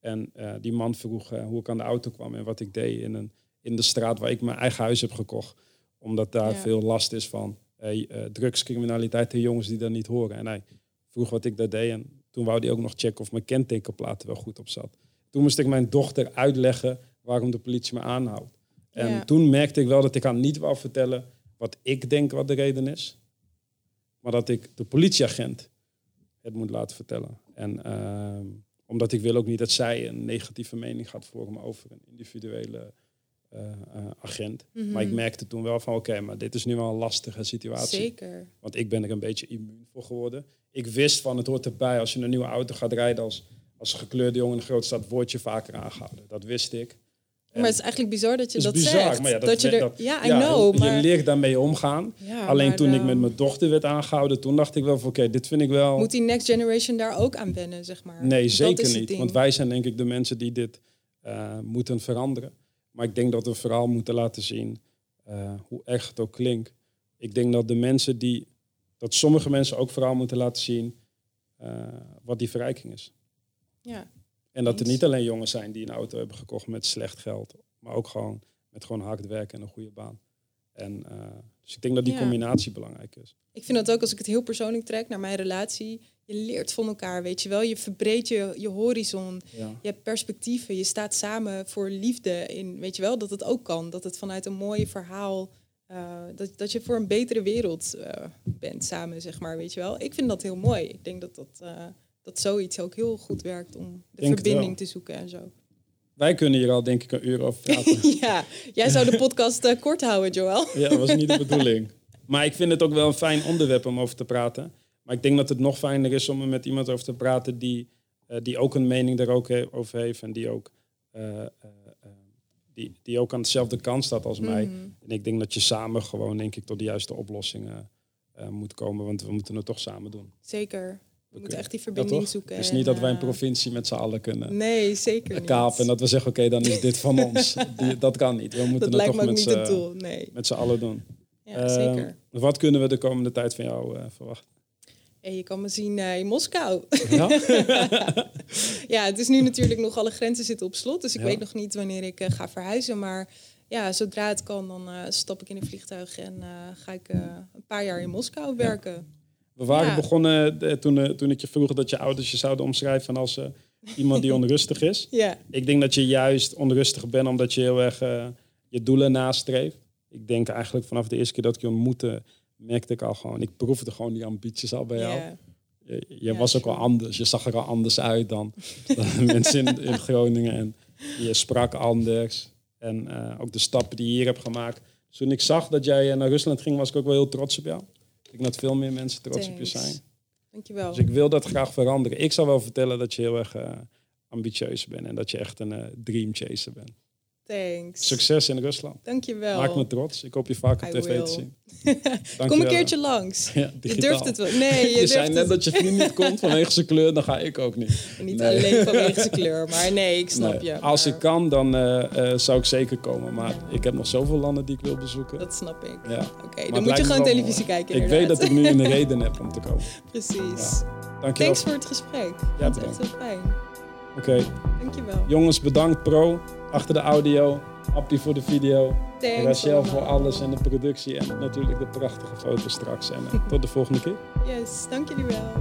En 0.00 0.30
eh, 0.34 0.54
die 0.60 0.72
man 0.72 0.94
vroeg 0.94 1.32
eh, 1.32 1.46
hoe 1.46 1.60
ik 1.60 1.68
aan 1.68 1.76
de 1.76 1.82
auto 1.82 2.10
kwam 2.10 2.34
en 2.34 2.44
wat 2.44 2.60
ik 2.60 2.74
deed 2.74 3.00
in, 3.00 3.14
een, 3.14 3.32
in 3.60 3.76
de 3.76 3.82
straat 3.82 4.18
waar 4.18 4.30
ik 4.30 4.40
mijn 4.40 4.58
eigen 4.58 4.84
huis 4.84 5.00
heb 5.00 5.12
gekocht. 5.12 5.54
Omdat 5.98 6.32
daar 6.32 6.50
Ja. 6.52 6.56
veel 6.56 6.80
last 6.82 7.12
is 7.12 7.28
van 7.28 7.58
eh, 7.76 8.06
drugscriminaliteit 8.32 9.32
en 9.32 9.40
jongens 9.40 9.66
die 9.68 9.78
dat 9.78 9.90
niet 9.90 10.06
horen. 10.06 10.36
En 10.36 10.46
hij 10.46 10.62
vroeg 11.08 11.30
wat 11.30 11.44
ik 11.44 11.56
daar 11.56 11.68
deed. 11.68 11.90
En 11.90 12.22
toen 12.30 12.44
wou 12.44 12.58
hij 12.58 12.70
ook 12.70 12.78
nog 12.78 12.92
checken 12.96 13.20
of 13.20 13.32
mijn 13.32 13.44
kentekenplaat 13.44 14.20
er 14.20 14.26
wel 14.26 14.36
goed 14.36 14.58
op 14.58 14.68
zat. 14.68 14.98
Toen 15.30 15.42
moest 15.42 15.58
ik 15.58 15.66
mijn 15.66 15.90
dochter 15.90 16.30
uitleggen 16.34 16.98
waarom 17.20 17.50
de 17.50 17.58
politie 17.58 17.94
me 17.94 18.00
aanhoudt. 18.00 18.58
En 18.90 19.08
Ja. 19.08 19.24
toen 19.24 19.50
merkte 19.50 19.80
ik 19.80 19.86
wel 19.86 20.02
dat 20.02 20.14
ik 20.14 20.22
haar 20.22 20.34
niet 20.34 20.58
wou 20.58 20.76
vertellen 20.76 21.24
wat 21.56 21.76
ik 21.82 22.10
denk 22.10 22.30
wat 22.30 22.48
de 22.48 22.54
reden 22.54 22.86
is. 22.86 23.18
Maar 24.20 24.32
dat 24.32 24.48
ik 24.48 24.76
de 24.76 24.84
politieagent 24.84 25.70
het 26.40 26.54
moet 26.54 26.70
laten 26.70 26.96
vertellen. 26.96 27.38
En 27.54 27.84
ehm, 27.84 28.46
omdat 28.86 29.12
ik 29.12 29.20
wil 29.20 29.36
ook 29.36 29.46
niet 29.46 29.58
dat 29.58 29.70
zij 29.70 30.08
een 30.08 30.24
negatieve 30.24 30.76
mening 30.76 31.10
gaat 31.10 31.26
vormen 31.26 31.62
over 31.62 31.90
een 31.90 32.02
individuele 32.06 32.92
eh, 33.48 33.70
eh, 33.70 34.10
agent. 34.18 34.64
Mhm. 34.72 34.90
Maar 34.90 35.02
ik 35.02 35.12
merkte 35.12 35.46
toen 35.46 35.62
wel 35.62 35.80
van 35.80 35.94
oké, 35.94 36.20
maar 36.20 36.38
dit 36.38 36.54
is 36.54 36.64
nu 36.64 36.76
wel 36.76 36.90
een 36.90 36.96
lastige 36.96 37.44
situatie. 37.44 38.00
Zeker. 38.00 38.46
Want 38.60 38.76
ik 38.76 38.88
ben 38.88 39.04
er 39.04 39.10
een 39.10 39.18
beetje 39.18 39.46
immuun 39.46 39.86
voor 39.92 40.02
geworden. 40.02 40.44
Ik 40.70 40.86
wist 40.86 41.20
van 41.20 41.36
het 41.36 41.46
hoort 41.46 41.66
erbij 41.66 42.00
als 42.00 42.12
je 42.12 42.20
een 42.20 42.30
nieuwe 42.30 42.44
auto 42.44 42.74
gaat 42.74 42.92
rijden 42.92 43.24
als, 43.24 43.46
als 43.76 43.92
gekleurde 43.92 44.38
jongen 44.38 44.54
in 44.54 44.60
de 44.60 44.66
grote 44.66 44.86
stad, 44.86 45.08
word 45.08 45.30
je 45.30 45.38
vaker 45.38 45.74
aangehouden. 45.74 46.24
Dat 46.28 46.44
wist 46.44 46.72
ik. 46.72 46.96
En 47.52 47.60
maar 47.60 47.68
het 47.68 47.74
is 47.78 47.80
eigenlijk 47.80 48.10
bizar 48.12 48.36
dat 48.36 48.52
je 48.52 48.60
dat 48.60 48.72
bizar, 48.72 48.90
zegt. 48.92 49.22
maar 49.22 49.30
ja, 49.30 49.38
dat, 49.38 49.48
dat 49.48 49.60
je 49.60 49.70
er, 49.70 49.80
dat- 49.80 49.98
ja, 49.98 50.24
I 50.24 50.26
ja, 50.28 50.40
know. 50.40 50.72
Je 50.74 50.78
Maar 50.78 51.00
leert 51.00 51.26
daarmee 51.26 51.60
omgaan. 51.60 52.14
Ja, 52.16 52.46
Alleen 52.46 52.76
toen 52.76 52.88
ik 52.88 52.94
ehm, 52.98 53.06
met 53.06 53.18
mijn 53.18 53.36
dochter 53.36 53.70
werd 53.70 53.84
aangehouden, 53.84 54.40
toen 54.40 54.56
dacht 54.56 54.74
ik 54.74 54.84
wel 54.84 54.98
van 54.98 55.08
oké, 55.08 55.30
dit 55.30 55.46
vind 55.46 55.60
ik 55.60 55.68
wel... 55.68 55.98
moet 55.98 56.10
die 56.10 56.20
next 56.20 56.46
generation 56.46 56.96
daar 56.96 57.18
ook 57.18 57.36
aan 57.36 57.52
wennen, 57.52 57.84
zeg 57.84 58.04
maar. 58.04 58.26
Nee, 58.26 58.48
zeker 58.48 58.88
niet. 58.98 59.06
ding. 59.08 59.18
Want 59.18 59.32
wij 59.32 59.50
zijn 59.50 59.68
denk 59.68 59.84
ik 59.84 59.96
de 59.96 60.04
mensen 60.04 60.38
die 60.38 60.52
dit 60.52 60.80
eh, 61.20 61.58
moeten 61.60 62.00
veranderen. 62.00 62.52
Maar 62.90 63.04
ik 63.06 63.14
denk 63.14 63.32
dat 63.32 63.46
we 63.46 63.54
vooral 63.54 63.86
moeten 63.86 64.14
laten 64.14 64.42
zien 64.42 64.78
eh, 65.24 65.52
hoe 65.68 65.80
erg 65.84 66.08
het 66.08 66.20
ook 66.20 66.32
klinkt. 66.32 66.72
Ik 67.18 67.34
denk 67.34 67.52
dat 67.52 67.68
de 67.68 67.74
mensen 67.74 68.18
die, 68.18 68.46
dat 68.98 69.14
sommige 69.14 69.50
mensen 69.50 69.76
ook 69.78 69.90
vooral 69.90 70.14
moeten 70.14 70.36
laten 70.36 70.62
zien 70.62 70.94
eh, 71.56 71.70
wat 72.22 72.38
die 72.38 72.50
verrijking 72.50 72.92
is. 72.92 73.12
Ja, 73.82 74.10
En 74.52 74.64
dat 74.64 74.80
er 74.80 74.86
niet 74.86 75.04
alleen 75.04 75.22
jongens 75.22 75.50
zijn 75.50 75.72
die 75.72 75.82
een 75.82 75.94
auto 75.94 76.18
hebben 76.18 76.36
gekocht 76.36 76.66
met 76.66 76.86
slecht 76.86 77.18
geld, 77.18 77.54
maar 77.78 77.94
ook 77.94 78.08
gewoon 78.08 78.40
met 78.68 78.84
gewoon 78.84 79.00
hard 79.02 79.26
werken 79.26 79.58
en 79.58 79.64
een 79.64 79.70
goede 79.72 79.90
baan. 79.90 80.20
En, 80.72 81.04
eh, 81.10 81.26
dus 81.62 81.74
ik 81.74 81.82
denk 81.82 81.94
dat 81.94 82.04
die 82.04 82.14
Ja. 82.14 82.20
combinatie 82.20 82.72
belangrijk 82.72 83.16
is. 83.16 83.34
ik 83.52 83.64
vind 83.64 83.78
dat 83.78 83.90
ook 83.90 84.00
als 84.00 84.12
ik 84.12 84.18
het 84.18 84.26
heel 84.26 84.42
persoonlijk 84.42 84.84
trek 84.84 85.08
naar 85.08 85.20
mijn 85.20 85.36
relatie. 85.36 86.00
Je 86.24 86.34
leert 86.34 86.72
van 86.72 86.86
elkaar, 86.86 87.22
weet 87.22 87.42
je 87.42 87.48
wel. 87.48 87.62
Je 87.62 87.76
verbreedt 87.76 88.28
je, 88.28 88.54
je 88.56 88.68
horizon. 88.68 89.40
Ja. 89.56 89.68
Je 89.82 89.88
hebt 89.88 90.02
perspectieven. 90.02 90.76
Je 90.76 90.84
staat 90.84 91.14
samen 91.14 91.68
voor 91.68 91.90
liefde. 91.90 92.46
In, 92.46 92.80
weet 92.80 92.96
je 92.96 93.02
wel, 93.02 93.18
dat 93.18 93.30
het 93.30 93.44
ook 93.44 93.64
kan. 93.64 93.90
Dat 93.90 94.04
het 94.04 94.18
vanuit 94.18 94.46
een 94.46 94.52
mooi 94.54 94.86
verhaal... 94.86 95.50
eh, 95.86 96.22
dat, 96.34 96.58
dat 96.58 96.72
je 96.72 96.80
voor 96.80 96.96
een 96.96 97.06
betere 97.06 97.42
wereld 97.42 97.94
eh, 97.94 98.24
bent 98.44 98.84
samen, 98.84 99.20
zeg 99.22 99.40
maar. 99.40 99.56
Weet 99.56 99.72
je 99.72 99.80
wel. 99.80 100.00
Ik 100.00 100.14
vind 100.14 100.28
dat 100.28 100.42
heel 100.42 100.56
mooi. 100.56 100.84
Ik 100.84 101.04
denk 101.04 101.20
dat, 101.20 101.34
dat, 101.34 101.60
dat 102.22 102.40
zoiets 102.40 102.80
ook 102.80 102.94
heel 102.94 103.16
goed 103.16 103.42
werkt 103.42 103.76
om 103.76 104.04
de 104.10 104.20
Denk 104.20 104.34
verbinding 104.34 104.76
te 104.76 104.84
zoeken 104.84 105.14
en 105.14 105.28
zo. 105.28 105.50
Wij 106.14 106.34
kunnen 106.34 106.60
hier 106.60 106.70
al 106.70 106.82
denk 106.82 107.02
ik 107.02 107.12
een 107.12 107.28
uur 107.28 107.40
over 107.42 107.60
praten. 107.60 108.16
ja, 108.20 108.44
jij 108.74 108.88
zou 108.88 109.10
de 109.10 109.16
podcast 109.16 109.64
eh, 109.64 109.80
kort 109.80 110.00
houden, 110.00 110.30
Joël. 110.30 110.66
Ja, 110.74 110.88
dat 110.88 110.98
was 110.98 111.14
niet 111.14 111.28
de 111.28 111.38
bedoeling. 111.38 111.90
Maar 112.26 112.44
ik 112.44 112.54
vind 112.54 112.70
het 112.70 112.82
ook 112.82 112.92
wel 112.92 113.06
een 113.06 113.12
fijn 113.12 113.44
onderwerp 113.44 113.86
om 113.86 114.00
over 114.00 114.16
te 114.16 114.24
praten. 114.24 114.72
Maar 115.02 115.14
ik 115.14 115.22
denk 115.22 115.36
dat 115.36 115.48
het 115.48 115.58
nog 115.58 115.78
fijner 115.78 116.12
is 116.12 116.28
om 116.28 116.40
er 116.40 116.48
met 116.48 116.66
iemand 116.66 116.88
over 116.88 117.04
te 117.04 117.14
praten 117.14 117.58
die, 117.58 117.88
eh, 118.26 118.38
die 118.42 118.58
ook 118.58 118.74
een 118.74 118.86
mening 118.86 119.18
daarover 119.18 119.72
over 119.72 119.98
heeft. 119.98 120.22
En 120.22 120.32
die 120.32 120.48
ook, 120.48 120.72
eh, 121.10 121.46
die, 122.74 122.92
die 123.02 123.20
ook 123.20 123.34
aan 123.34 123.42
dezelfde 123.42 123.76
kant 123.76 124.04
staat 124.04 124.26
als 124.26 124.40
mij. 124.40 124.64
Mhm. 124.64 124.74
En 124.74 125.10
ik 125.10 125.24
denk 125.24 125.38
dat 125.38 125.54
je 125.54 125.60
samen 125.60 126.02
gewoon, 126.02 126.36
denk 126.36 126.56
ik, 126.56 126.64
tot 126.64 126.78
de 126.78 126.84
juiste 126.84 127.14
oplossingen 127.14 127.90
moet 128.50 128.74
komen. 128.74 129.04
Want 129.04 129.22
we 129.22 129.32
moeten 129.32 129.56
het 129.56 129.66
toch 129.66 129.80
samen 129.80 130.10
doen. 130.10 130.32
Zeker. 130.40 131.00
We 131.30 131.38
moeten 131.40 131.58
echt 131.58 131.70
die 131.70 131.80
verbinding 131.80 132.28
zoeken. 132.28 132.56
Het 132.56 132.64
is 132.64 132.70
niet 132.72 132.84
dat 132.84 132.98
wij 132.98 133.08
een 133.10 133.14
eh, 133.16 133.22
provincie 133.22 133.72
met 133.72 133.86
z'n 133.86 133.94
allen 133.94 134.20
kunnen 134.20 134.56
Nee, 134.56 134.94
zeker 134.94 135.34
niet. 135.34 135.44
kapen. 135.44 135.78
En 135.78 135.86
dat 135.86 136.00
we 136.00 136.06
zeggen, 136.06 136.30
oké, 136.30 136.48
dan 136.48 136.62
is 136.62 136.80
dit 136.80 136.98
van 136.98 137.24
ons. 137.24 137.54
Die, 137.76 137.98
dat 137.98 138.16
kan 138.16 138.36
niet. 138.36 138.54
We 138.54 138.64
moeten 138.64 138.90
dat 138.90 139.00
het 139.00 139.12
toch 139.16 139.24
met 139.24 139.38
z'n-. 139.40 139.92
Nee, 139.96 140.30
allen 140.48 140.80
doen. 140.80 141.02
ja, 141.44 141.68
zeker. 141.68 142.16
Wat 142.30 142.56
kunnen 142.58 142.80
we 142.80 142.88
de 142.88 142.98
komende 142.98 143.32
tijd 143.32 143.54
van 143.54 143.64
jou 143.64 143.96
eh, 143.98 144.04
verwachten? 144.16 144.48
En 145.20 145.36
je 145.36 145.42
kan 145.42 145.60
me 145.60 145.68
zien 145.68 145.98
eh, 145.98 146.18
in 146.18 146.26
Moskou. 146.26 146.82
Ja? 147.10 147.28
ja, 148.88 149.04
het 149.04 149.18
is 149.18 149.28
nu 149.28 149.40
natuurlijk 149.40 149.80
nog 149.80 149.96
alle 149.98 150.10
grenzen 150.10 150.44
zitten 150.44 150.66
op 150.66 150.74
slot. 150.74 151.02
Dus 151.02 151.14
ik 151.14 151.20
Ja. 151.20 151.26
weet 151.26 151.38
nog 151.38 151.54
niet 151.54 151.74
wanneer 151.74 152.02
ik 152.02 152.20
eh, 152.20 152.30
ga 152.30 152.48
verhuizen. 152.48 152.98
Maar 152.98 153.28
ja, 153.68 153.92
zodra 153.92 154.28
het 154.28 154.42
kan, 154.42 154.68
dan 154.68 154.88
eh, 154.88 154.94
stap 155.08 155.40
ik 155.40 155.48
in 155.48 155.56
een 155.56 155.66
vliegtuig 155.66 156.18
en 156.18 156.36
eh, 156.42 156.48
ga 156.74 156.92
ik 156.92 157.08
eh, 157.08 157.20
een 157.54 157.64
paar 157.66 157.84
jaar 157.84 158.00
in 158.00 158.10
Moskou 158.10 158.56
werken. 158.56 159.06
We 159.54 159.64
waren 159.64 159.88
Ja. 159.88 159.94
begonnen 159.96 160.60
eh, 160.60 160.72
toen, 160.72 160.98
eh, 160.98 161.10
toen 161.10 161.30
ik 161.30 161.40
je 161.40 161.46
vroeg 161.46 161.72
dat 161.72 161.90
je 161.90 161.98
ouders 161.98 162.30
je 162.30 162.36
zouden 162.36 162.64
omschrijven 162.64 163.16
als 163.16 163.36
eh, 163.36 163.44
iemand 163.96 164.22
die 164.22 164.34
onrustig 164.40 164.80
is. 164.82 165.06
Ja, 165.10 165.38
Ik 165.50 165.66
denk 165.66 165.80
dat 165.80 165.94
je 165.94 166.06
juist 166.06 166.54
onrustig 166.54 167.06
bent 167.08 167.28
omdat 167.28 167.54
je 167.54 167.60
heel 167.60 167.80
erg 167.82 167.98
je 168.68 168.82
doelen 168.82 169.12
nastreeft. 169.12 169.76
Ik 170.08 170.28
denk 170.28 170.48
eigenlijk 170.48 170.86
vanaf 170.86 171.08
de 171.08 171.16
eerste 171.16 171.32
keer 171.34 171.42
dat 171.42 171.54
ik 171.54 171.60
je 171.60 171.68
ontmoette, 171.68 172.22
merkte 172.56 172.92
ik 172.92 173.02
al 173.02 173.14
gewoon, 173.14 173.42
ik 173.42 173.56
proefde 173.56 173.90
gewoon 173.90 174.12
die 174.12 174.24
ambities 174.26 174.72
al 174.72 174.86
bij 174.86 174.98
jou. 174.98 175.14
ja. 175.14 175.36
Je, 175.84 176.04
je 176.08 176.16
Ja, 176.32 176.36
was 176.36 176.56
ook 176.56 176.66
al 176.66 176.74
anders, 176.76 177.16
je 177.16 177.24
zag 177.24 177.46
er 177.46 177.56
al 177.56 177.62
anders 177.64 178.00
uit 178.00 178.28
dan, 178.28 178.52
dan 178.96 179.24
mensen 179.24 179.66
in, 179.66 179.82
in 179.82 179.98
Groningen. 179.98 180.52
En 180.52 180.74
je 181.20 181.34
sprak 181.34 181.74
anders. 181.74 182.48
En 182.78 183.08
ook 183.38 183.52
de 183.52 183.58
stappen 183.58 183.96
die 183.96 184.06
je 184.06 184.12
hier 184.12 184.24
hebt 184.26 184.38
gemaakt. 184.42 184.80
Dus 185.08 185.16
toen 185.18 185.30
ik 185.30 185.40
zag 185.40 185.68
dat 185.68 185.84
jij 185.84 186.14
naar 186.14 186.28
Rusland 186.28 186.60
ging, 186.60 186.76
was 186.76 186.88
ik 186.90 186.96
ook 186.96 187.04
wel 187.04 187.12
heel 187.12 187.28
trots 187.28 187.58
op 187.58 187.64
jou. 187.64 187.82
Ik 188.30 188.38
denk 188.38 188.52
dat 188.52 188.56
veel 188.56 188.74
meer 188.74 188.92
mensen 188.92 189.22
trots 189.22 189.48
op 189.48 189.58
je 189.58 189.64
zijn. 189.64 189.94
Dankjewel. 190.50 190.88
Dus 190.88 190.98
ik 190.98 191.08
wil 191.08 191.28
dat 191.28 191.44
graag 191.44 191.72
veranderen. 191.72 192.20
Ik 192.20 192.32
zal 192.32 192.46
wel 192.46 192.60
vertellen 192.60 192.98
dat 192.98 193.14
je 193.14 193.22
heel 193.22 193.36
erg 193.36 193.54
eh, 193.54 193.72
ambitieus 194.28 194.86
bent 194.86 195.06
en 195.06 195.14
dat 195.14 195.30
je 195.30 195.38
echt 195.38 195.60
een 195.60 195.72
eh, 195.72 195.86
dream 195.96 196.34
chaser 196.34 196.72
bent. 196.72 196.92
Thanks. 197.50 198.06
Succes 198.06 198.48
in 198.48 198.58
Rusland. 198.58 198.96
Dankjewel. 199.02 199.58
Maak 199.60 199.74
me 199.74 199.86
trots. 199.86 200.24
Ik 200.24 200.34
hoop 200.34 200.46
je 200.46 200.54
vaak 200.54 200.82
op 200.82 200.88
I 200.88 201.00
tv 201.00 201.06
will. 201.06 201.24
te 201.24 201.30
zien. 201.30 201.54
Kom 202.48 202.60
een 202.60 202.66
keertje 202.66 202.98
langs. 202.98 203.50
Ja, 203.54 203.72
Je 203.80 203.94
durft 203.94 204.24
het 204.24 204.36
wel. 204.36 204.46
Nee, 204.52 204.90
je, 204.94 205.00
Je, 205.00 205.06
zei 205.06 205.24
het 205.24 205.32
net 205.32 205.48
dat 205.48 205.64
je 205.64 205.70
vriend 205.70 205.98
niet 205.98 206.12
komt 206.12 206.40
vanwege 206.40 206.70
zijn 206.70 206.86
kleur, 206.86 207.14
dan 207.14 207.22
ga 207.22 207.38
ik 207.38 207.58
ook 207.58 207.76
niet. 207.76 207.88
Niet 208.22 208.36
Nee. 208.36 208.58
alleen 208.58 208.84
vanwege 208.84 209.14
zijn 209.14 209.30
kleur, 209.30 209.68
maar 209.68 209.92
nee, 209.92 210.18
ik 210.18 210.30
snap 210.30 210.52
Nee, 210.52 210.62
je. 210.64 210.80
Als 210.80 211.06
ik 211.06 211.18
kan, 211.18 211.48
dan 211.48 211.74
eh, 211.74 212.32
eh, 212.32 212.38
zou 212.38 212.58
ik 212.58 212.64
zeker 212.64 212.98
komen. 212.98 213.34
Maar 213.34 213.54
ik 213.70 213.84
heb 213.84 213.94
nog 213.94 214.06
zoveel 214.06 214.38
landen 214.38 214.64
die 214.64 214.76
ik 214.78 214.84
wil 214.84 214.96
bezoeken. 214.96 215.38
Dat 215.38 215.54
snap 215.54 215.84
ik. 215.84 215.98
Ja. 216.08 216.26
Oké, 216.44 216.70
dan 216.70 216.82
moet 216.82 216.96
je 216.96 217.04
gewoon 217.04 217.24
televisie 217.24 217.64
kijken 217.64 217.94
Ik 218.02 218.08
weet 218.08 218.28
dat 218.28 218.42
ik 218.42 218.50
nu 218.50 218.66
een 218.68 218.86
reden 218.86 219.20
heb 219.20 219.40
om 219.40 219.52
te 219.52 219.60
komen. 219.60 219.82
Precies. 220.10 220.82
Dankjewel. 221.20 221.32
Thanks 221.32 221.60
voor 221.62 221.72
het 221.72 221.84
gesprek. 221.86 222.32
Ja, 222.58 222.68
Dat 222.70 222.76
is 222.76 222.82
echt 222.82 222.96
heel 222.96 223.18
fijn. 223.18 223.38
Oké, 224.18 224.44
Dankjewel. 224.82 225.24
jongens, 225.28 225.60
bedankt 225.60 226.02
pro. 226.02 226.40
Achter 226.70 226.94
de 226.94 227.00
audio. 227.00 227.60
Appie 227.94 228.20
voor 228.20 228.34
de 228.34 228.42
video. 228.42 228.94
Thanks 229.18 229.44
Rachel 229.44 229.72
allemaal. 229.72 229.90
voor 229.90 230.06
alles 230.06 230.40
en 230.40 230.50
de 230.50 230.56
productie. 230.68 231.18
En 231.18 231.38
natuurlijk 231.38 231.78
de 231.78 231.86
prachtige 231.86 232.36
foto's 232.36 232.72
straks. 232.72 233.10
En 233.10 233.26
eh, 233.32 233.46
tot 233.48 233.62
de 233.62 233.68
volgende 233.68 234.00
keer. 234.00 234.16
Yes, 234.46 234.86
dank 234.90 235.08
jullie 235.08 235.24
wel. 235.24 235.52